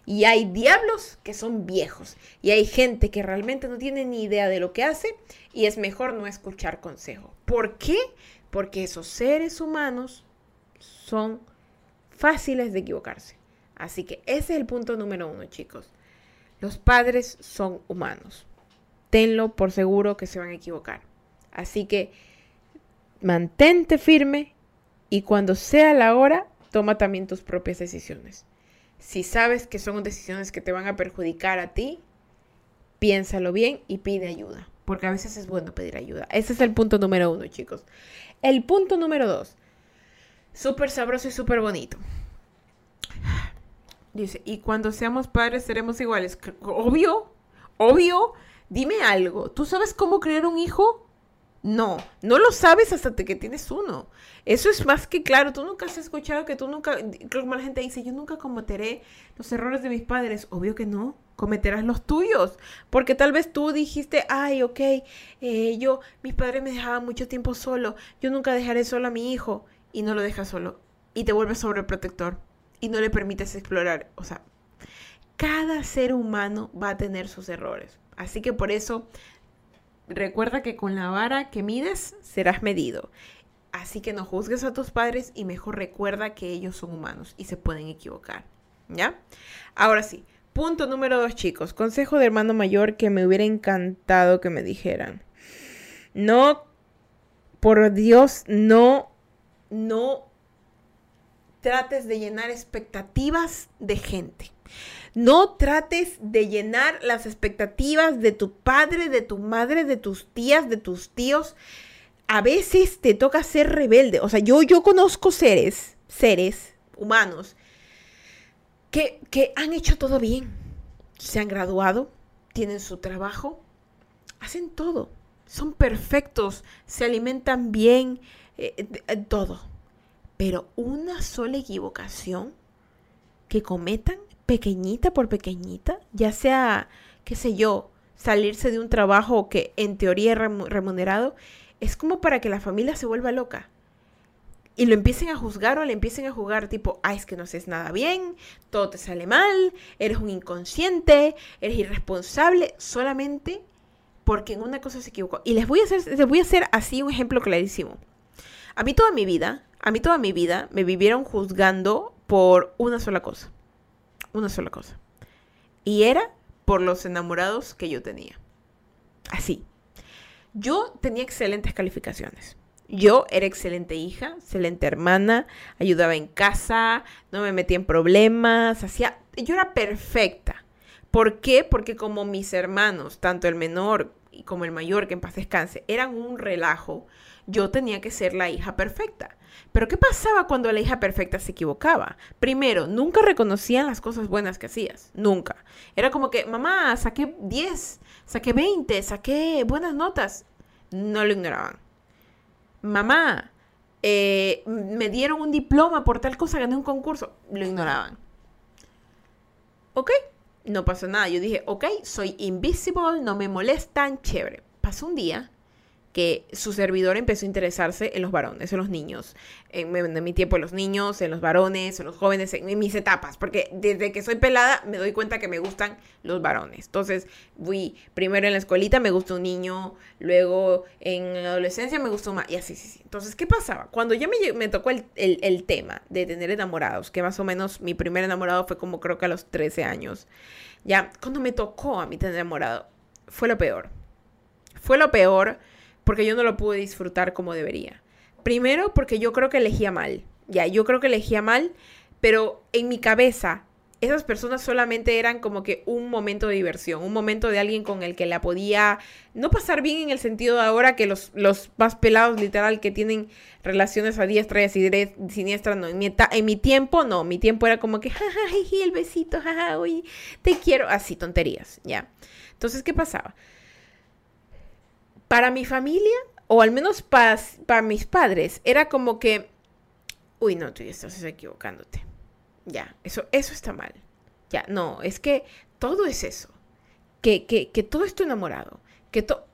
y 0.05 0.23
hay 0.23 0.45
diablos 0.45 1.19
que 1.23 1.33
son 1.33 1.65
viejos. 1.65 2.17
Y 2.41 2.51
hay 2.51 2.65
gente 2.65 3.11
que 3.11 3.23
realmente 3.23 3.67
no 3.67 3.77
tiene 3.77 4.05
ni 4.05 4.23
idea 4.23 4.47
de 4.47 4.59
lo 4.59 4.73
que 4.73 4.83
hace 4.83 5.15
y 5.53 5.65
es 5.65 5.77
mejor 5.77 6.13
no 6.13 6.27
escuchar 6.27 6.79
consejo. 6.79 7.33
¿Por 7.45 7.77
qué? 7.77 7.97
Porque 8.49 8.83
esos 8.83 9.07
seres 9.07 9.61
humanos 9.61 10.23
son 10.79 11.41
fáciles 12.09 12.73
de 12.73 12.79
equivocarse. 12.79 13.35
Así 13.75 14.03
que 14.03 14.21
ese 14.25 14.53
es 14.53 14.59
el 14.59 14.65
punto 14.65 14.95
número 14.97 15.27
uno, 15.27 15.45
chicos. 15.45 15.91
Los 16.59 16.77
padres 16.77 17.37
son 17.39 17.81
humanos. 17.87 18.45
Tenlo 19.09 19.55
por 19.55 19.71
seguro 19.71 20.17
que 20.17 20.25
se 20.25 20.39
van 20.39 20.49
a 20.49 20.55
equivocar. 20.55 21.01
Así 21.51 21.85
que 21.85 22.11
mantente 23.21 23.97
firme 23.97 24.53
y 25.09 25.21
cuando 25.21 25.55
sea 25.55 25.93
la 25.93 26.15
hora, 26.15 26.47
toma 26.71 26.97
también 26.97 27.27
tus 27.27 27.41
propias 27.41 27.79
decisiones. 27.79 28.45
Si 28.99 29.23
sabes 29.23 29.67
que 29.67 29.79
son 29.79 30.03
decisiones 30.03 30.51
que 30.51 30.61
te 30.61 30.71
van 30.71 30.87
a 30.87 30.95
perjudicar 30.95 31.59
a 31.59 31.73
ti, 31.73 31.99
piénsalo 32.99 33.53
bien 33.53 33.81
y 33.87 33.99
pide 33.99 34.27
ayuda, 34.27 34.67
porque 34.85 35.07
a 35.07 35.11
veces 35.11 35.37
es 35.37 35.47
bueno 35.47 35.73
pedir 35.73 35.97
ayuda. 35.97 36.27
Ese 36.31 36.53
es 36.53 36.61
el 36.61 36.73
punto 36.73 36.97
número 36.97 37.31
uno, 37.31 37.47
chicos. 37.47 37.83
El 38.41 38.63
punto 38.63 38.97
número 38.97 39.27
dos, 39.27 39.55
súper 40.53 40.89
sabroso 40.89 41.27
y 41.27 41.31
súper 41.31 41.61
bonito. 41.61 41.97
Dice, 44.13 44.41
y 44.45 44.59
cuando 44.59 44.91
seamos 44.91 45.27
padres 45.27 45.63
seremos 45.63 46.01
iguales. 46.01 46.39
Obvio, 46.61 47.31
obvio. 47.77 48.33
Dime 48.69 49.01
algo, 49.03 49.49
¿tú 49.49 49.65
sabes 49.65 49.93
cómo 49.93 50.19
crear 50.19 50.45
un 50.45 50.57
hijo? 50.57 51.06
No, 51.63 51.97
no 52.21 52.37
lo 52.37 52.51
sabes 52.51 52.93
hasta 52.93 53.13
que 53.15 53.35
tienes 53.35 53.69
uno. 53.71 54.07
Eso 54.45 54.69
es 54.69 54.85
más 54.85 55.07
que 55.07 55.23
claro. 55.23 55.53
Tú 55.53 55.65
nunca 55.65 55.85
has 55.85 55.97
escuchado 55.97 56.45
que 56.45 56.55
tú 56.55 56.67
nunca, 56.67 56.97
que 56.97 57.41
la 57.41 57.59
gente 57.59 57.81
dice, 57.81 58.03
yo 58.03 58.13
nunca 58.13 58.37
cometeré 58.37 59.01
los 59.35 59.51
errores 59.51 59.81
de 59.81 59.89
mis 59.89 60.03
padres. 60.03 60.47
Obvio 60.49 60.75
que 60.75 60.85
no, 60.85 61.17
cometerás 61.35 61.83
los 61.83 62.05
tuyos. 62.05 62.57
Porque 62.89 63.15
tal 63.15 63.31
vez 63.31 63.51
tú 63.51 63.71
dijiste, 63.71 64.25
ay, 64.29 64.61
ok, 64.63 64.79
eh, 65.41 65.77
yo, 65.77 65.99
mis 66.23 66.33
padres 66.33 66.63
me 66.63 66.71
dejaban 66.71 67.03
mucho 67.05 67.27
tiempo 67.27 67.53
solo, 67.53 67.95
yo 68.21 68.29
nunca 68.29 68.53
dejaré 68.53 68.85
solo 68.85 69.07
a 69.07 69.11
mi 69.11 69.33
hijo. 69.33 69.65
Y 69.91 70.03
no 70.03 70.13
lo 70.13 70.21
dejas 70.21 70.47
solo. 70.47 70.79
Y 71.13 71.23
te 71.23 71.33
vuelves 71.33 71.59
sobreprotector. 71.59 72.37
Y 72.79 72.89
no 72.89 73.01
le 73.01 73.09
permites 73.09 73.55
explorar. 73.55 74.11
O 74.15 74.23
sea, 74.23 74.43
cada 75.37 75.83
ser 75.83 76.13
humano 76.13 76.69
va 76.79 76.89
a 76.89 76.97
tener 76.97 77.27
sus 77.27 77.49
errores. 77.49 77.97
Así 78.15 78.41
que 78.41 78.53
por 78.53 78.71
eso 78.71 79.07
recuerda 80.07 80.61
que 80.61 80.75
con 80.75 80.95
la 80.95 81.09
vara 81.09 81.49
que 81.49 81.63
mides 81.63 82.15
serás 82.21 82.63
medido. 82.63 83.09
Así 83.71 84.01
que 84.01 84.13
no 84.13 84.25
juzgues 84.25 84.63
a 84.63 84.73
tus 84.73 84.91
padres 84.91 85.31
y 85.35 85.45
mejor 85.45 85.77
recuerda 85.77 86.33
que 86.33 86.49
ellos 86.49 86.77
son 86.77 86.91
humanos 86.91 87.35
y 87.37 87.45
se 87.45 87.57
pueden 87.57 87.87
equivocar. 87.87 88.45
¿Ya? 88.89 89.19
Ahora 89.75 90.03
sí, 90.03 90.25
punto 90.53 90.87
número 90.87 91.19
dos, 91.19 91.35
chicos. 91.35 91.73
Consejo 91.73 92.17
de 92.17 92.25
hermano 92.25 92.53
mayor 92.53 92.95
que 92.95 93.09
me 93.09 93.27
hubiera 93.27 93.43
encantado 93.43 94.39
que 94.39 94.49
me 94.49 94.63
dijeran. 94.63 95.21
No, 96.13 96.63
por 97.59 97.91
Dios, 97.93 98.43
no, 98.47 99.11
no 99.69 100.27
trates 101.61 102.07
de 102.07 102.19
llenar 102.19 102.49
expectativas 102.49 103.69
de 103.79 103.97
gente. 103.97 104.51
No 105.17 105.55
trates 105.55 106.19
de 106.21 106.47
llenar 106.47 106.99
las 107.01 107.25
expectativas 107.25 108.21
de 108.21 108.31
tu 108.31 108.51
padre, 108.51 109.09
de 109.09 109.23
tu 109.23 109.39
madre, 109.39 109.83
de 109.83 109.97
tus 109.97 110.27
tías, 110.27 110.69
de 110.69 110.77
tus 110.77 111.09
tíos. 111.09 111.55
A 112.27 112.43
veces 112.43 113.01
te 113.01 113.15
toca 113.15 113.41
ser 113.41 113.67
rebelde. 113.71 114.19
O 114.19 114.29
sea, 114.29 114.37
yo, 114.41 114.61
yo 114.61 114.83
conozco 114.83 115.31
seres, 115.31 115.97
seres 116.07 116.75
humanos, 116.95 117.55
que, 118.91 119.19
que 119.31 119.53
han 119.55 119.73
hecho 119.73 119.97
todo 119.97 120.19
bien. 120.19 120.51
Se 121.17 121.39
han 121.39 121.47
graduado, 121.47 122.11
tienen 122.53 122.79
su 122.79 122.97
trabajo, 122.97 123.59
hacen 124.39 124.69
todo. 124.69 125.09
Son 125.47 125.73
perfectos, 125.73 126.63
se 126.85 127.05
alimentan 127.05 127.71
bien, 127.71 128.19
eh, 128.59 128.75
eh, 129.07 129.17
todo. 129.27 129.61
Pero 130.37 130.69
una 130.75 131.23
sola 131.23 131.57
equivocación 131.57 132.53
que 133.47 133.63
cometan 133.63 134.19
pequeñita 134.47 135.13
por 135.13 135.29
pequeñita, 135.29 135.99
ya 136.13 136.31
sea, 136.31 136.87
qué 137.25 137.35
sé 137.35 137.53
yo, 137.53 137.91
salirse 138.15 138.71
de 138.71 138.79
un 138.79 138.89
trabajo 138.89 139.49
que 139.49 139.73
en 139.75 139.97
teoría 139.97 140.31
es 140.31 140.37
remunerado, 140.39 141.35
es 141.81 141.95
como 141.95 142.21
para 142.21 142.41
que 142.41 142.49
la 142.49 142.61
familia 142.61 142.95
se 142.95 143.05
vuelva 143.05 143.31
loca. 143.31 143.69
Y 144.77 144.85
lo 144.85 144.93
empiecen 144.93 145.29
a 145.29 145.35
juzgar 145.35 145.77
o 145.79 145.85
le 145.85 145.93
empiecen 145.93 146.25
a 146.27 146.31
jugar 146.31 146.69
tipo, 146.69 146.99
ay, 147.03 147.17
es 147.17 147.25
que 147.25 147.35
no 147.35 147.43
haces 147.43 147.67
nada 147.67 147.91
bien, 147.91 148.35
todo 148.69 148.89
te 148.89 148.97
sale 148.97 149.27
mal, 149.27 149.73
eres 149.99 150.17
un 150.17 150.29
inconsciente, 150.29 151.35
eres 151.59 151.77
irresponsable, 151.77 152.73
solamente 152.77 153.61
porque 154.23 154.53
en 154.53 154.61
una 154.61 154.79
cosa 154.79 155.01
se 155.01 155.09
equivocó. 155.09 155.41
Y 155.43 155.53
les 155.55 155.67
voy 155.67 155.81
a 155.81 155.83
hacer, 155.83 156.05
les 156.05 156.27
voy 156.27 156.39
a 156.39 156.43
hacer 156.43 156.65
así 156.71 157.01
un 157.01 157.11
ejemplo 157.11 157.41
clarísimo. 157.41 157.97
A 158.75 158.83
mí 158.83 158.93
toda 158.93 159.11
mi 159.11 159.25
vida, 159.25 159.65
a 159.81 159.91
mí 159.91 159.99
toda 159.99 160.17
mi 160.17 160.31
vida 160.31 160.69
me 160.71 160.85
vivieron 160.85 161.25
juzgando 161.25 162.13
por 162.27 162.73
una 162.77 162.99
sola 162.99 163.21
cosa 163.21 163.51
una 164.33 164.49
sola 164.49 164.69
cosa. 164.69 164.99
Y 165.83 166.03
era 166.03 166.31
por 166.65 166.81
los 166.81 167.05
enamorados 167.05 167.73
que 167.73 167.89
yo 167.89 168.01
tenía. 168.01 168.39
Así. 169.31 169.63
Yo 170.53 170.93
tenía 171.01 171.23
excelentes 171.23 171.73
calificaciones. 171.73 172.57
Yo 172.89 173.25
era 173.29 173.45
excelente 173.45 173.95
hija, 173.95 174.35
excelente 174.37 174.87
hermana, 174.87 175.45
ayudaba 175.77 176.15
en 176.15 176.27
casa, 176.27 177.03
no 177.31 177.41
me 177.41 177.51
metía 177.51 177.75
en 177.75 177.85
problemas, 177.85 178.83
hacía... 178.83 179.19
Yo 179.35 179.53
era 179.53 179.73
perfecta. 179.73 180.65
¿Por 181.11 181.41
qué? 181.41 181.63
Porque 181.63 181.95
como 181.95 182.25
mis 182.25 182.53
hermanos, 182.53 183.19
tanto 183.19 183.47
el 183.47 183.55
menor 183.55 184.13
como 184.45 184.65
el 184.65 184.71
mayor, 184.71 185.07
que 185.07 185.15
en 185.15 185.21
paz 185.21 185.35
descanse, 185.35 185.83
eran 185.87 186.15
un 186.15 186.37
relajo, 186.37 187.07
yo 187.47 187.71
tenía 187.71 188.01
que 188.01 188.11
ser 188.11 188.33
la 188.33 188.49
hija 188.49 188.75
perfecta. 188.75 189.37
Pero 189.71 189.87
¿qué 189.87 189.97
pasaba 189.97 190.47
cuando 190.47 190.71
la 190.71 190.79
hija 190.79 190.99
perfecta 190.99 191.39
se 191.39 191.51
equivocaba? 191.51 192.17
Primero, 192.39 192.87
nunca 192.87 193.21
reconocían 193.21 193.87
las 193.87 194.01
cosas 194.01 194.27
buenas 194.27 194.59
que 194.59 194.67
hacías, 194.67 195.11
nunca. 195.13 195.55
Era 195.95 196.11
como 196.11 196.29
que, 196.29 196.45
mamá, 196.45 196.95
saqué 196.97 197.35
10, 197.39 197.99
saqué 198.25 198.53
20, 198.53 199.01
saqué 199.01 199.63
buenas 199.65 199.93
notas. 199.93 200.45
No 200.91 201.25
lo 201.25 201.31
ignoraban. 201.31 201.79
Mamá, 202.81 203.51
eh, 204.03 204.63
me 204.65 205.09
dieron 205.09 205.41
un 205.41 205.51
diploma 205.51 206.03
por 206.03 206.19
tal 206.19 206.37
cosa, 206.37 206.59
gané 206.59 206.75
un 206.75 206.83
concurso. 206.83 207.33
Lo 207.51 207.65
ignoraban. 207.65 208.17
Ok, 209.93 210.11
no 210.65 210.85
pasó 210.85 211.07
nada. 211.07 211.27
Yo 211.29 211.39
dije, 211.39 211.63
ok, 211.65 211.85
soy 212.03 212.35
invisible, 212.37 213.21
no 213.21 213.35
me 213.35 213.49
molestan, 213.49 214.21
chévere. 214.21 214.63
Pasó 214.81 215.07
un 215.07 215.15
día 215.15 215.51
que 216.17 216.47
su 216.51 216.73
servidor 216.73 217.15
empezó 217.15 217.45
a 217.45 217.47
interesarse 217.47 218.13
en 218.15 218.23
los 218.23 218.31
varones, 218.31 218.73
en 218.73 218.79
los 218.79 218.89
niños. 218.89 219.35
En, 219.69 219.91
mi 220.23 220.33
tiempo, 220.33 220.55
en 220.55 220.63
los 220.63 220.73
niños, 220.73 221.21
en 221.21 221.29
los 221.29 221.41
varones, 221.41 221.99
en 221.99 222.07
los 222.07 222.17
jóvenes, 222.17 222.55
en, 222.55 222.79
mis 222.79 222.95
etapas. 222.95 223.37
Porque 223.37 223.69
desde 223.71 224.11
que 224.11 224.23
soy 224.23 224.33
pelada 224.33 224.83
me 224.87 224.97
doy 224.97 225.11
cuenta 225.11 225.37
que 225.37 225.47
me 225.47 225.59
gustan 225.59 225.95
los 226.23 226.41
varones. 226.41 226.87
Entonces, 226.87 227.27
fui 227.63 227.97
primero 228.15 228.47
en 228.47 228.53
la 228.53 228.57
escuelita, 228.57 228.99
me 228.99 229.11
gustó 229.11 229.35
un 229.35 229.43
niño. 229.43 229.93
Luego 230.17 230.85
en 231.01 231.35
la 231.35 231.49
adolescencia 231.51 231.99
me 231.99 232.09
gustó 232.09 232.33
más. 232.33 232.49
Y 232.49 232.55
así, 232.55 232.75
sí, 232.75 232.87
sí. 232.87 233.01
Entonces, 233.03 233.35
¿qué 233.35 233.45
pasaba? 233.45 233.85
Cuando 233.91 234.15
ya 234.15 234.27
me, 234.27 234.53
me 234.53 234.69
tocó 234.69 234.89
el, 234.89 235.05
el, 235.13 235.37
el 235.43 235.65
tema 235.65 236.01
de 236.09 236.25
tener 236.25 236.49
enamorados, 236.49 237.11
que 237.11 237.21
más 237.21 237.39
o 237.39 237.43
menos 237.43 237.79
mi 237.79 237.93
primer 237.93 238.23
enamorado 238.23 238.65
fue 238.65 238.79
como 238.79 238.99
creo 238.99 239.19
que 239.19 239.25
a 239.25 239.29
los 239.29 239.45
13 239.51 239.83
años. 239.83 240.25
Ya, 240.83 241.11
cuando 241.21 241.39
me 241.39 241.51
tocó 241.51 242.01
a 242.01 242.07
mí 242.07 242.17
tener 242.17 242.33
enamorado, 242.33 242.87
fue 243.27 243.47
lo 243.47 243.59
peor. 243.59 243.89
Fue 244.81 244.97
lo 244.97 245.11
peor 245.11 245.59
porque 246.07 246.25
yo 246.25 246.35
no 246.35 246.43
lo 246.43 246.55
pude 246.55 246.77
disfrutar 246.77 247.33
como 247.33 247.53
debería. 247.53 248.01
Primero 248.41 248.93
porque 248.93 249.19
yo 249.19 249.33
creo 249.33 249.49
que 249.49 249.57
elegía 249.57 249.91
mal, 249.91 250.23
ya, 250.47 250.65
yo 250.65 250.85
creo 250.85 251.01
que 251.01 251.07
elegía 251.07 251.41
mal, 251.41 251.73
pero 252.21 252.63
en 252.71 252.87
mi 252.87 252.97
cabeza 252.97 253.65
esas 253.99 254.23
personas 254.23 254.61
solamente 254.61 255.19
eran 255.19 255.39
como 255.39 255.63
que 255.63 255.83
un 255.85 256.09
momento 256.09 256.47
de 256.47 256.55
diversión, 256.55 257.03
un 257.03 257.11
momento 257.11 257.49
de 257.49 257.59
alguien 257.59 257.83
con 257.83 258.03
el 258.03 258.15
que 258.15 258.25
la 258.25 258.39
podía 258.39 258.99
no 259.33 259.49
pasar 259.49 259.81
bien 259.81 260.03
en 260.03 260.09
el 260.11 260.19
sentido 260.19 260.55
de 260.55 260.61
ahora 260.61 260.95
que 260.95 261.07
los, 261.07 261.31
los 261.33 261.71
más 261.75 261.95
pelados 261.95 262.39
literal 262.39 262.79
que 262.79 262.91
tienen 262.91 263.27
relaciones 263.61 264.17
a 264.17 264.27
diestra 264.27 264.61
y 264.61 264.65
a 264.65 264.69
siniestra, 264.69 265.75
no, 265.75 265.87
en 265.87 265.97
mi, 265.97 266.15
en 266.31 266.45
mi 266.45 266.55
tiempo 266.55 267.03
no, 267.03 267.25
mi 267.25 267.37
tiempo 267.37 267.67
era 267.67 267.81
como 267.81 267.99
que, 267.99 268.11
jaja, 268.11 268.39
el 268.81 268.91
besito, 268.91 269.41
jaja, 269.41 269.77
uy, 269.77 270.05
te 270.41 270.57
quiero, 270.57 270.87
así 270.87 271.17
tonterías, 271.17 271.81
ya. 271.83 272.07
Entonces, 272.53 272.81
¿qué 272.81 272.93
pasaba? 272.93 273.35
Para 275.27 275.51
mi 275.51 275.65
familia, 275.65 276.17
o 276.47 276.61
al 276.61 276.71
menos 276.71 277.01
para, 277.01 277.37
mis 277.83 278.05
padres, 278.05 278.61
era 278.63 278.89
como 278.89 279.19
que, 279.19 279.49
uy, 280.39 280.55
no, 280.55 280.73
tú 280.73 280.83
ya 280.83 280.91
estás 280.91 281.21
equivocándote. 281.23 282.03
Ya, 282.65 282.95
eso, 283.03 283.25
eso 283.31 283.53
está 283.53 283.73
mal. 283.73 283.93
Ya, 284.49 284.65
no, 284.67 285.01
es 285.01 285.19
que 285.19 285.43
todo 285.79 286.05
es 286.05 286.23
eso. 286.23 286.49
Que, 287.21 287.45
que, 287.45 287.71
que 287.71 287.83
todo 287.83 288.05
estoy 288.05 288.25
enamorado. 288.25 288.79
Que 289.11 289.21
todo... 289.21 289.45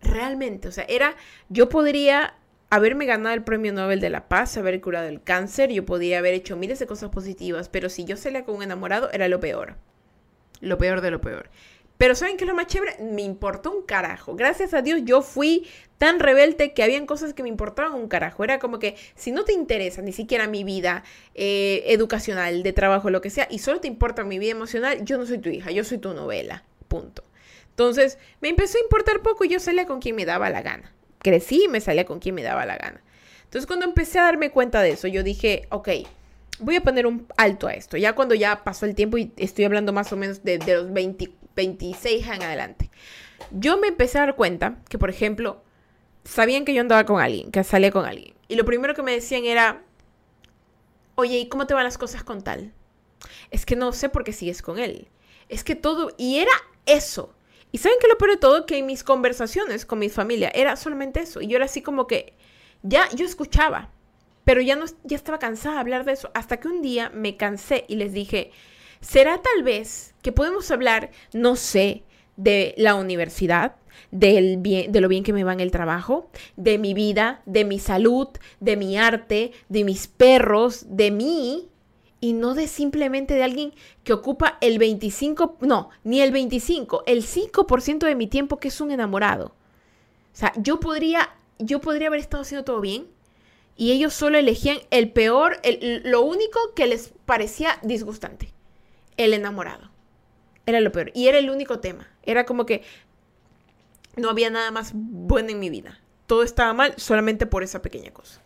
Realmente, 0.00 0.68
o 0.68 0.72
sea, 0.72 0.84
era, 0.84 1.16
yo 1.48 1.68
podría 1.68 2.34
haberme 2.70 3.06
ganado 3.06 3.34
el 3.34 3.42
premio 3.42 3.72
Nobel 3.72 4.00
de 4.00 4.10
la 4.10 4.28
Paz, 4.28 4.56
haber 4.56 4.80
curado 4.80 5.08
el 5.08 5.22
cáncer, 5.22 5.70
yo 5.70 5.84
podía 5.84 6.18
haber 6.18 6.34
hecho 6.34 6.56
miles 6.56 6.78
de 6.78 6.86
cosas 6.86 7.10
positivas, 7.10 7.68
pero 7.68 7.88
si 7.88 8.04
yo 8.04 8.16
salía 8.16 8.44
con 8.44 8.56
un 8.56 8.62
enamorado, 8.62 9.10
era 9.10 9.28
lo 9.28 9.40
peor. 9.40 9.76
Lo 10.60 10.78
peor 10.78 11.00
de 11.00 11.10
lo 11.10 11.20
peor. 11.20 11.50
Pero 11.98 12.14
¿saben 12.14 12.36
qué 12.36 12.44
es 12.44 12.48
lo 12.48 12.54
más 12.54 12.68
chévere? 12.68 12.96
Me 13.00 13.22
importó 13.22 13.72
un 13.72 13.82
carajo. 13.82 14.36
Gracias 14.36 14.72
a 14.72 14.82
Dios 14.82 15.00
yo 15.04 15.20
fui 15.20 15.66
tan 15.98 16.20
rebelde 16.20 16.72
que 16.72 16.84
habían 16.84 17.06
cosas 17.06 17.34
que 17.34 17.42
me 17.42 17.48
importaban 17.48 17.94
un 17.94 18.06
carajo. 18.06 18.44
Era 18.44 18.60
como 18.60 18.78
que 18.78 18.96
si 19.16 19.32
no 19.32 19.44
te 19.44 19.52
interesa 19.52 20.00
ni 20.00 20.12
siquiera 20.12 20.46
mi 20.46 20.62
vida 20.62 21.02
eh, 21.34 21.82
educacional, 21.88 22.62
de 22.62 22.72
trabajo, 22.72 23.10
lo 23.10 23.20
que 23.20 23.30
sea, 23.30 23.48
y 23.50 23.58
solo 23.58 23.80
te 23.80 23.88
importa 23.88 24.22
mi 24.22 24.38
vida 24.38 24.52
emocional, 24.52 25.04
yo 25.04 25.18
no 25.18 25.26
soy 25.26 25.38
tu 25.38 25.48
hija, 25.48 25.72
yo 25.72 25.82
soy 25.82 25.98
tu 25.98 26.14
novela. 26.14 26.62
Punto. 26.86 27.24
Entonces 27.70 28.18
me 28.40 28.48
empezó 28.48 28.78
a 28.78 28.82
importar 28.82 29.20
poco 29.20 29.44
y 29.44 29.48
yo 29.48 29.58
salía 29.58 29.86
con 29.86 30.00
quien 30.00 30.14
me 30.14 30.24
daba 30.24 30.50
la 30.50 30.62
gana. 30.62 30.92
Crecí 31.18 31.64
y 31.64 31.68
me 31.68 31.80
salía 31.80 32.04
con 32.04 32.20
quien 32.20 32.36
me 32.36 32.44
daba 32.44 32.64
la 32.64 32.76
gana. 32.76 33.02
Entonces 33.42 33.66
cuando 33.66 33.86
empecé 33.86 34.20
a 34.20 34.24
darme 34.24 34.50
cuenta 34.50 34.82
de 34.82 34.90
eso, 34.90 35.08
yo 35.08 35.24
dije, 35.24 35.66
ok, 35.70 35.88
voy 36.60 36.76
a 36.76 36.82
poner 36.82 37.06
un 37.08 37.26
alto 37.36 37.66
a 37.66 37.74
esto. 37.74 37.96
Ya 37.96 38.14
cuando 38.14 38.36
ya 38.36 38.62
pasó 38.62 38.86
el 38.86 38.94
tiempo 38.94 39.18
y 39.18 39.32
estoy 39.36 39.64
hablando 39.64 39.92
más 39.92 40.12
o 40.12 40.16
menos 40.16 40.44
de, 40.44 40.58
de 40.58 40.74
los 40.74 40.92
20, 40.92 41.30
26 41.58 42.28
en 42.28 42.42
adelante. 42.44 42.88
Yo 43.50 43.78
me 43.78 43.88
empecé 43.88 44.18
a 44.18 44.26
dar 44.26 44.36
cuenta 44.36 44.78
que, 44.88 44.96
por 44.96 45.10
ejemplo, 45.10 45.60
sabían 46.22 46.64
que 46.64 46.72
yo 46.72 46.80
andaba 46.80 47.04
con 47.04 47.20
alguien, 47.20 47.50
que 47.50 47.64
salía 47.64 47.90
con 47.90 48.06
alguien. 48.06 48.34
Y 48.46 48.54
lo 48.54 48.64
primero 48.64 48.94
que 48.94 49.02
me 49.02 49.10
decían 49.10 49.44
era, 49.44 49.82
oye, 51.16 51.38
¿y 51.38 51.48
cómo 51.48 51.66
te 51.66 51.74
van 51.74 51.82
las 51.82 51.98
cosas 51.98 52.22
con 52.22 52.42
tal? 52.42 52.72
Es 53.50 53.66
que 53.66 53.74
no 53.74 53.92
sé 53.92 54.08
por 54.08 54.22
qué 54.22 54.32
sigues 54.32 54.62
con 54.62 54.78
él. 54.78 55.08
Es 55.48 55.64
que 55.64 55.74
todo, 55.74 56.12
y 56.16 56.38
era 56.38 56.52
eso. 56.86 57.34
Y 57.72 57.78
saben 57.78 57.98
que 58.00 58.06
lo 58.06 58.18
peor 58.18 58.30
de 58.30 58.36
todo, 58.36 58.64
que 58.64 58.78
en 58.78 58.86
mis 58.86 59.02
conversaciones 59.02 59.84
con 59.84 59.98
mi 59.98 60.10
familia 60.10 60.52
era 60.54 60.76
solamente 60.76 61.20
eso. 61.20 61.40
Y 61.40 61.48
yo 61.48 61.56
era 61.56 61.64
así 61.64 61.82
como 61.82 62.06
que 62.06 62.34
ya 62.82 63.08
yo 63.16 63.26
escuchaba, 63.26 63.90
pero 64.44 64.60
ya 64.60 64.76
no 64.76 64.84
ya 65.02 65.16
estaba 65.16 65.40
cansada 65.40 65.74
de 65.74 65.80
hablar 65.80 66.04
de 66.04 66.12
eso. 66.12 66.30
Hasta 66.34 66.58
que 66.60 66.68
un 66.68 66.82
día 66.82 67.10
me 67.12 67.36
cansé 67.36 67.84
y 67.88 67.96
les 67.96 68.12
dije, 68.12 68.52
¿será 69.00 69.40
tal 69.42 69.62
vez 69.62 70.14
que 70.22 70.32
podemos 70.32 70.70
hablar, 70.70 71.10
no 71.32 71.56
sé, 71.56 72.02
de 72.36 72.74
la 72.76 72.94
universidad, 72.94 73.76
del 74.10 74.58
bien, 74.58 74.92
de 74.92 75.00
lo 75.00 75.08
bien 75.08 75.24
que 75.24 75.32
me 75.32 75.44
va 75.44 75.52
en 75.52 75.60
el 75.60 75.70
trabajo, 75.70 76.30
de 76.56 76.78
mi 76.78 76.94
vida, 76.94 77.42
de 77.46 77.64
mi 77.64 77.78
salud, 77.78 78.28
de 78.60 78.76
mi 78.76 78.96
arte, 78.96 79.52
de 79.68 79.84
mis 79.84 80.06
perros, 80.06 80.86
de 80.88 81.10
mí, 81.10 81.68
y 82.20 82.32
no 82.32 82.54
de 82.54 82.66
simplemente 82.66 83.34
de 83.34 83.44
alguien 83.44 83.72
que 84.04 84.12
ocupa 84.12 84.58
el 84.60 84.78
25, 84.78 85.58
no, 85.60 85.90
ni 86.04 86.20
el 86.20 86.32
25, 86.32 87.04
el 87.06 87.22
5% 87.24 88.06
de 88.06 88.14
mi 88.14 88.26
tiempo 88.26 88.58
que 88.58 88.68
es 88.68 88.80
un 88.80 88.90
enamorado. 88.90 89.46
O 89.46 90.36
sea, 90.38 90.52
yo 90.56 90.80
podría, 90.80 91.30
yo 91.58 91.80
podría 91.80 92.08
haber 92.08 92.20
estado 92.20 92.42
haciendo 92.42 92.64
todo 92.64 92.80
bien 92.80 93.06
y 93.76 93.92
ellos 93.92 94.14
solo 94.14 94.38
elegían 94.38 94.78
el 94.90 95.12
peor, 95.12 95.60
lo 95.80 96.22
único 96.22 96.58
que 96.74 96.86
les 96.86 97.12
parecía 97.24 97.78
disgustante, 97.82 98.52
el 99.18 99.34
enamorado. 99.34 99.90
Era 100.64 100.80
lo 100.80 100.90
peor. 100.90 101.10
Y 101.14 101.28
era 101.28 101.38
el 101.38 101.50
único 101.50 101.80
tema. 101.80 102.08
Era 102.22 102.46
como 102.46 102.64
que 102.64 102.82
no 104.16 104.30
había 104.30 104.48
nada 104.48 104.70
más 104.70 104.92
bueno 104.94 105.50
en 105.50 105.60
mi 105.60 105.68
vida. 105.68 106.00
Todo 106.26 106.42
estaba 106.42 106.72
mal 106.72 106.94
solamente 106.96 107.46
por 107.46 107.62
esa 107.62 107.82
pequeña 107.82 108.12
cosa. 108.12 108.42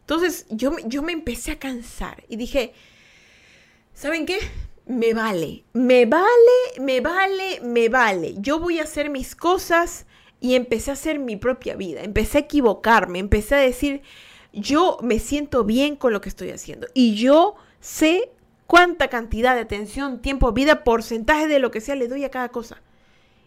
Entonces 0.00 0.46
yo, 0.50 0.72
yo 0.86 1.02
me 1.02 1.12
empecé 1.12 1.52
a 1.52 1.58
cansar 1.58 2.24
y 2.28 2.36
dije, 2.36 2.72
¿saben 3.94 4.26
qué? 4.26 4.38
Me 4.86 5.14
vale, 5.14 5.64
me 5.72 6.06
vale, 6.06 6.26
me 6.80 7.00
vale, 7.00 7.60
me 7.62 7.88
vale. 7.88 8.34
Yo 8.38 8.58
voy 8.58 8.80
a 8.80 8.84
hacer 8.84 9.08
mis 9.08 9.36
cosas 9.36 10.06
y 10.40 10.56
empecé 10.56 10.90
a 10.90 10.94
hacer 10.94 11.20
mi 11.20 11.36
propia 11.36 11.76
vida. 11.76 12.02
Empecé 12.02 12.38
a 12.38 12.40
equivocarme, 12.40 13.20
empecé 13.20 13.54
a 13.54 13.58
decir, 13.58 14.02
yo 14.52 14.98
me 15.02 15.20
siento 15.20 15.62
bien 15.62 15.94
con 15.94 16.12
lo 16.12 16.20
que 16.20 16.28
estoy 16.28 16.50
haciendo 16.50 16.88
y 16.92 17.14
yo 17.14 17.54
sé 17.78 18.32
cuánta 18.70 19.08
cantidad 19.08 19.56
de 19.56 19.62
atención, 19.62 20.22
tiempo, 20.22 20.52
vida, 20.52 20.84
porcentaje 20.84 21.48
de 21.48 21.58
lo 21.58 21.72
que 21.72 21.80
sea 21.80 21.96
le 21.96 22.06
doy 22.06 22.22
a 22.22 22.30
cada 22.30 22.50
cosa. 22.50 22.80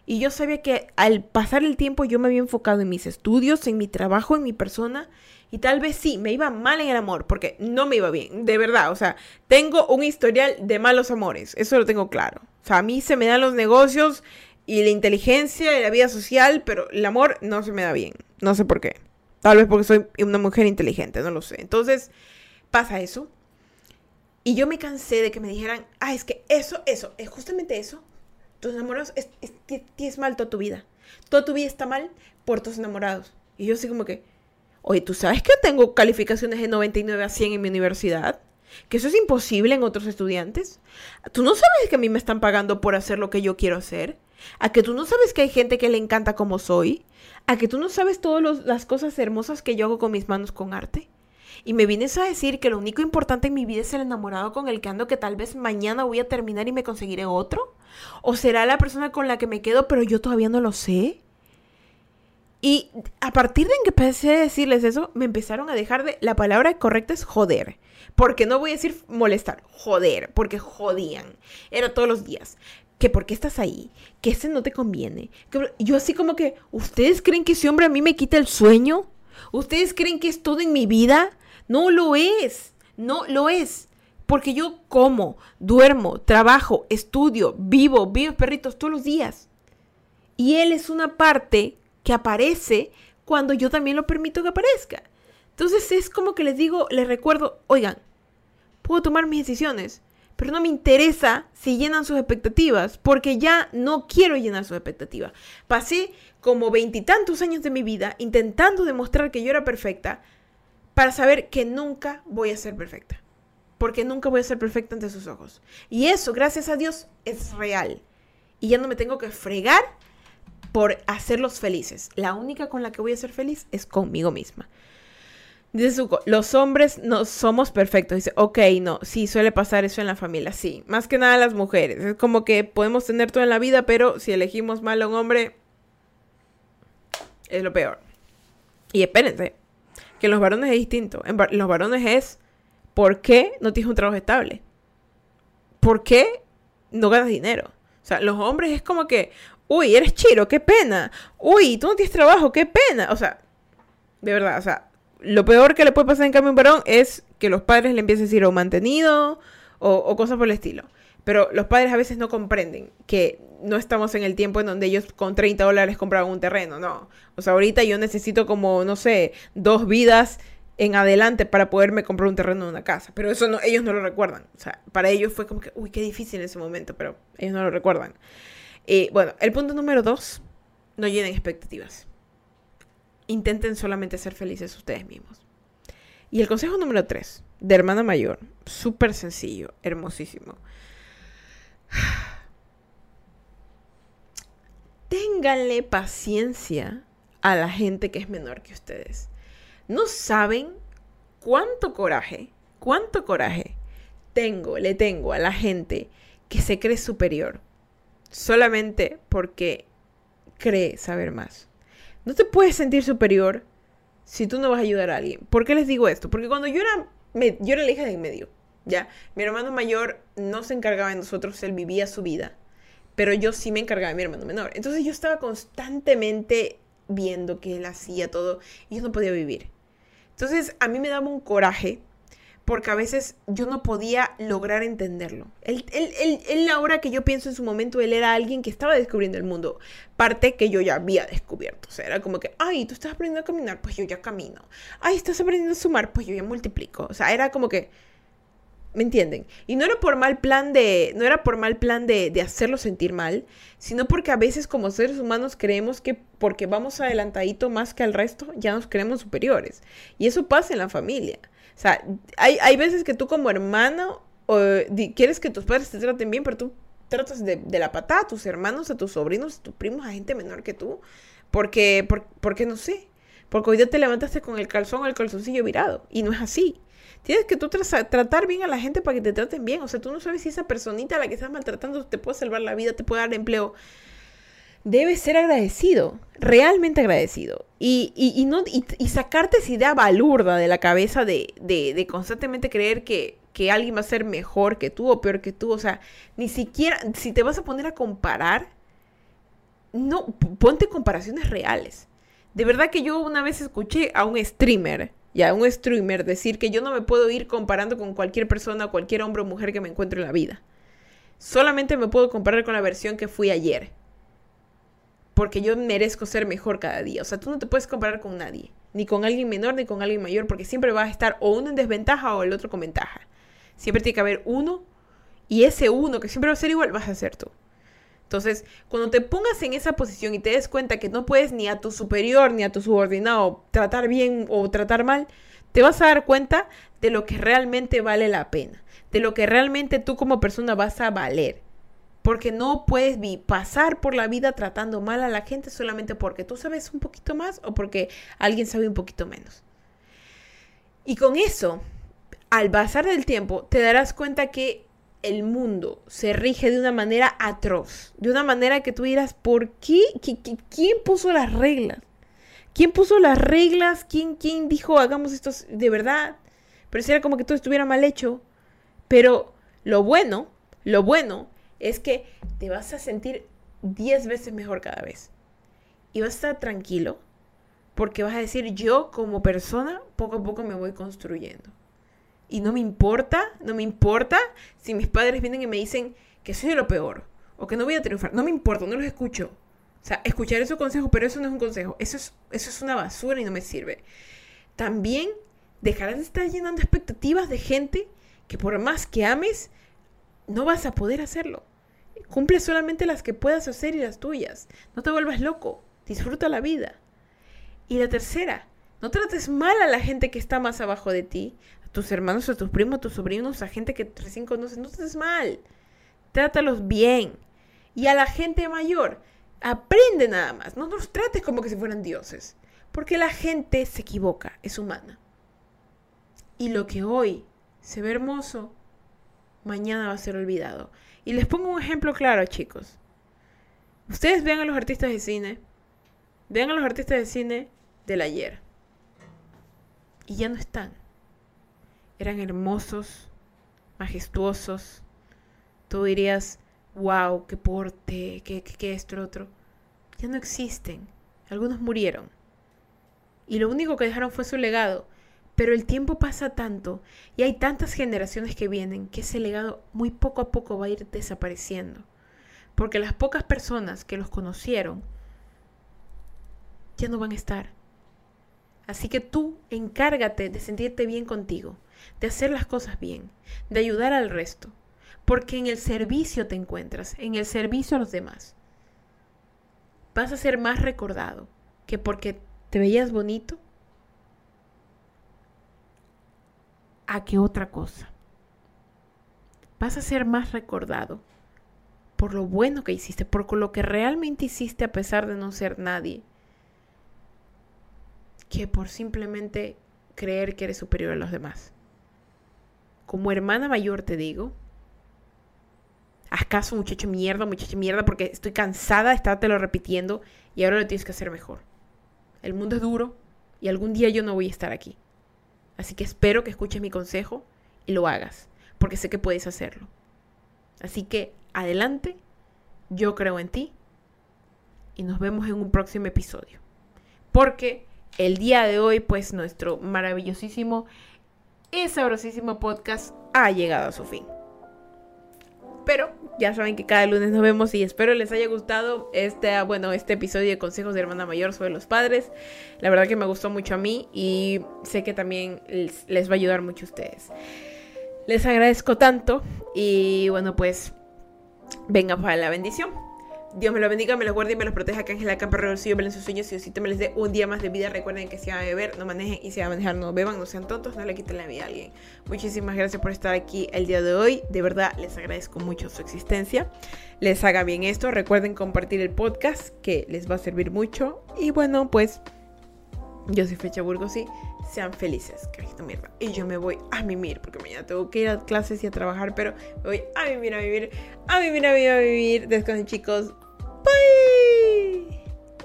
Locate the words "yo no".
228.98-229.12, 233.46-233.84, 306.70-306.92, 514.10-514.34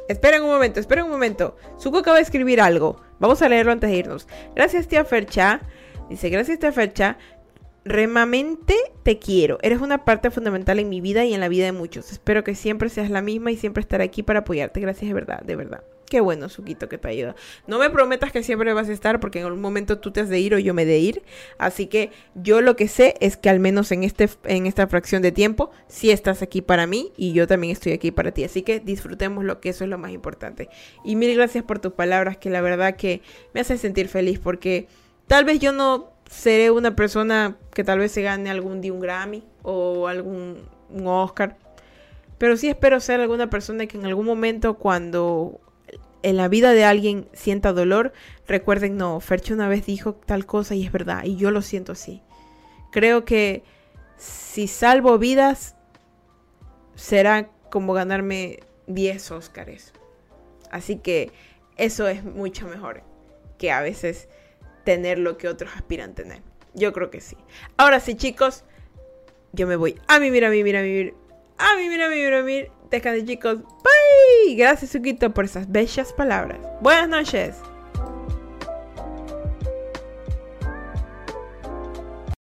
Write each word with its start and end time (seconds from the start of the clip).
Esperen 0.08 0.42
un 0.42 0.48
momento, 0.48 0.80
esperen 0.80 1.04
un 1.04 1.10
momento. 1.10 1.56
Suco 1.76 1.98
acaba 1.98 2.16
de 2.16 2.22
escribir 2.22 2.60
algo. 2.60 3.00
Vamos 3.20 3.42
a 3.42 3.48
leerlo 3.48 3.72
antes 3.72 3.90
de 3.90 3.96
irnos. 3.96 4.26
Gracias, 4.56 4.88
tía 4.88 5.04
Fercha. 5.04 5.60
Dice, 6.08 6.30
gracias, 6.30 6.58
tía 6.58 6.72
Fercha. 6.72 7.18
Remamente 7.84 8.74
te 9.02 9.18
quiero. 9.18 9.58
Eres 9.62 9.80
una 9.80 10.04
parte 10.04 10.30
fundamental 10.30 10.78
en 10.78 10.88
mi 10.88 11.00
vida 11.02 11.24
y 11.26 11.34
en 11.34 11.40
la 11.40 11.48
vida 11.48 11.66
de 11.66 11.72
muchos. 11.72 12.10
Espero 12.10 12.42
que 12.42 12.54
siempre 12.54 12.88
seas 12.88 13.10
la 13.10 13.20
misma 13.20 13.50
y 13.50 13.56
siempre 13.56 13.82
estaré 13.82 14.04
aquí 14.04 14.22
para 14.22 14.40
apoyarte. 14.40 14.80
Gracias 14.80 15.08
de 15.08 15.14
verdad, 15.14 15.42
de 15.42 15.56
verdad. 15.56 15.82
Qué 16.08 16.20
bueno, 16.20 16.48
Suquito, 16.48 16.88
que 16.88 16.96
te 16.96 17.08
ayuda. 17.08 17.36
No 17.66 17.78
me 17.78 17.90
prometas 17.90 18.32
que 18.32 18.42
siempre 18.42 18.72
vas 18.72 18.88
a 18.88 18.92
estar 18.92 19.20
porque 19.20 19.40
en 19.40 19.46
algún 19.46 19.60
momento 19.60 19.98
tú 19.98 20.10
te 20.10 20.20
has 20.20 20.28
de 20.28 20.40
ir 20.40 20.54
o 20.54 20.58
yo 20.58 20.72
me 20.72 20.86
de 20.86 20.98
ir. 20.98 21.22
Así 21.58 21.86
que 21.86 22.10
yo 22.34 22.62
lo 22.62 22.76
que 22.76 22.88
sé 22.88 23.14
es 23.20 23.36
que 23.36 23.50
al 23.50 23.60
menos 23.60 23.92
en, 23.92 24.04
este, 24.04 24.28
en 24.44 24.66
esta 24.66 24.86
fracción 24.86 25.20
de 25.20 25.32
tiempo 25.32 25.70
sí 25.86 26.10
estás 26.10 26.40
aquí 26.40 26.62
para 26.62 26.86
mí 26.86 27.12
y 27.16 27.32
yo 27.32 27.46
también 27.46 27.72
estoy 27.72 27.92
aquí 27.92 28.10
para 28.10 28.32
ti. 28.32 28.44
Así 28.44 28.62
que 28.62 28.80
disfrutemos 28.80 29.44
lo 29.44 29.60
que 29.60 29.68
eso 29.68 29.84
es 29.84 29.90
lo 29.90 29.98
más 29.98 30.12
importante. 30.12 30.70
Y 31.04 31.16
mil 31.16 31.34
gracias 31.34 31.62
por 31.64 31.78
tus 31.78 31.92
palabras 31.92 32.38
que 32.38 32.48
la 32.48 32.62
verdad 32.62 32.96
que 32.96 33.20
me 33.52 33.60
hacen 33.60 33.78
sentir 33.78 34.08
feliz 34.08 34.38
porque 34.38 34.88
tal 35.26 35.44
vez 35.44 35.58
yo 35.58 35.72
no 35.72 36.12
seré 36.30 36.70
una 36.70 36.96
persona 36.96 37.56
que 37.74 37.84
tal 37.84 37.98
vez 37.98 38.12
se 38.12 38.22
gane 38.22 38.50
algún 38.50 38.80
día 38.80 38.92
un 38.92 39.00
Grammy 39.00 39.44
o 39.62 40.08
algún 40.08 40.62
un 40.90 41.06
Oscar. 41.06 41.56
Pero 42.38 42.56
sí 42.56 42.68
espero 42.68 43.00
ser 43.00 43.20
alguna 43.20 43.50
persona 43.50 43.86
que 43.86 43.98
en 43.98 44.06
algún 44.06 44.26
momento 44.26 44.74
cuando 44.74 45.60
en 46.22 46.36
la 46.36 46.48
vida 46.48 46.72
de 46.72 46.84
alguien 46.84 47.28
sienta 47.32 47.72
dolor, 47.72 48.12
recuerden, 48.46 48.96
no, 48.96 49.20
Fercho 49.20 49.54
una 49.54 49.68
vez 49.68 49.86
dijo 49.86 50.14
tal 50.14 50.46
cosa 50.46 50.74
y 50.74 50.84
es 50.84 50.92
verdad, 50.92 51.24
y 51.24 51.36
yo 51.36 51.50
lo 51.50 51.62
siento 51.62 51.92
así. 51.92 52.22
Creo 52.90 53.24
que 53.24 53.62
si 54.16 54.66
salvo 54.66 55.18
vidas, 55.18 55.76
será 56.94 57.50
como 57.70 57.92
ganarme 57.92 58.60
10 58.86 59.30
Óscares. 59.30 59.92
Así 60.70 60.96
que 60.96 61.30
eso 61.76 62.08
es 62.08 62.24
mucho 62.24 62.66
mejor 62.66 63.02
que 63.56 63.70
a 63.70 63.80
veces 63.80 64.28
tener 64.84 65.18
lo 65.18 65.38
que 65.38 65.48
otros 65.48 65.70
aspiran 65.74 66.14
tener. 66.14 66.42
Yo 66.74 66.92
creo 66.92 67.10
que 67.10 67.20
sí. 67.20 67.36
Ahora 67.76 68.00
sí, 68.00 68.14
chicos, 68.14 68.64
yo 69.52 69.66
me 69.66 69.76
voy 69.76 70.00
a 70.08 70.18
vivir, 70.18 70.44
a 70.44 70.50
vivir, 70.50 70.76
a 70.76 70.82
vivir, 70.82 71.14
a 71.58 71.76
vivir, 71.76 72.02
a 72.02 72.08
vivir, 72.08 72.34
a 72.34 72.42
vivir. 72.42 72.70
Descansen, 72.90 73.26
chicos. 73.26 73.58
Bye. 73.62 74.54
Gracias, 74.54 74.90
Suquito, 74.90 75.32
por 75.32 75.44
esas 75.44 75.70
bellas 75.70 76.12
palabras. 76.12 76.58
Buenas 76.80 77.08
noches. 77.08 77.56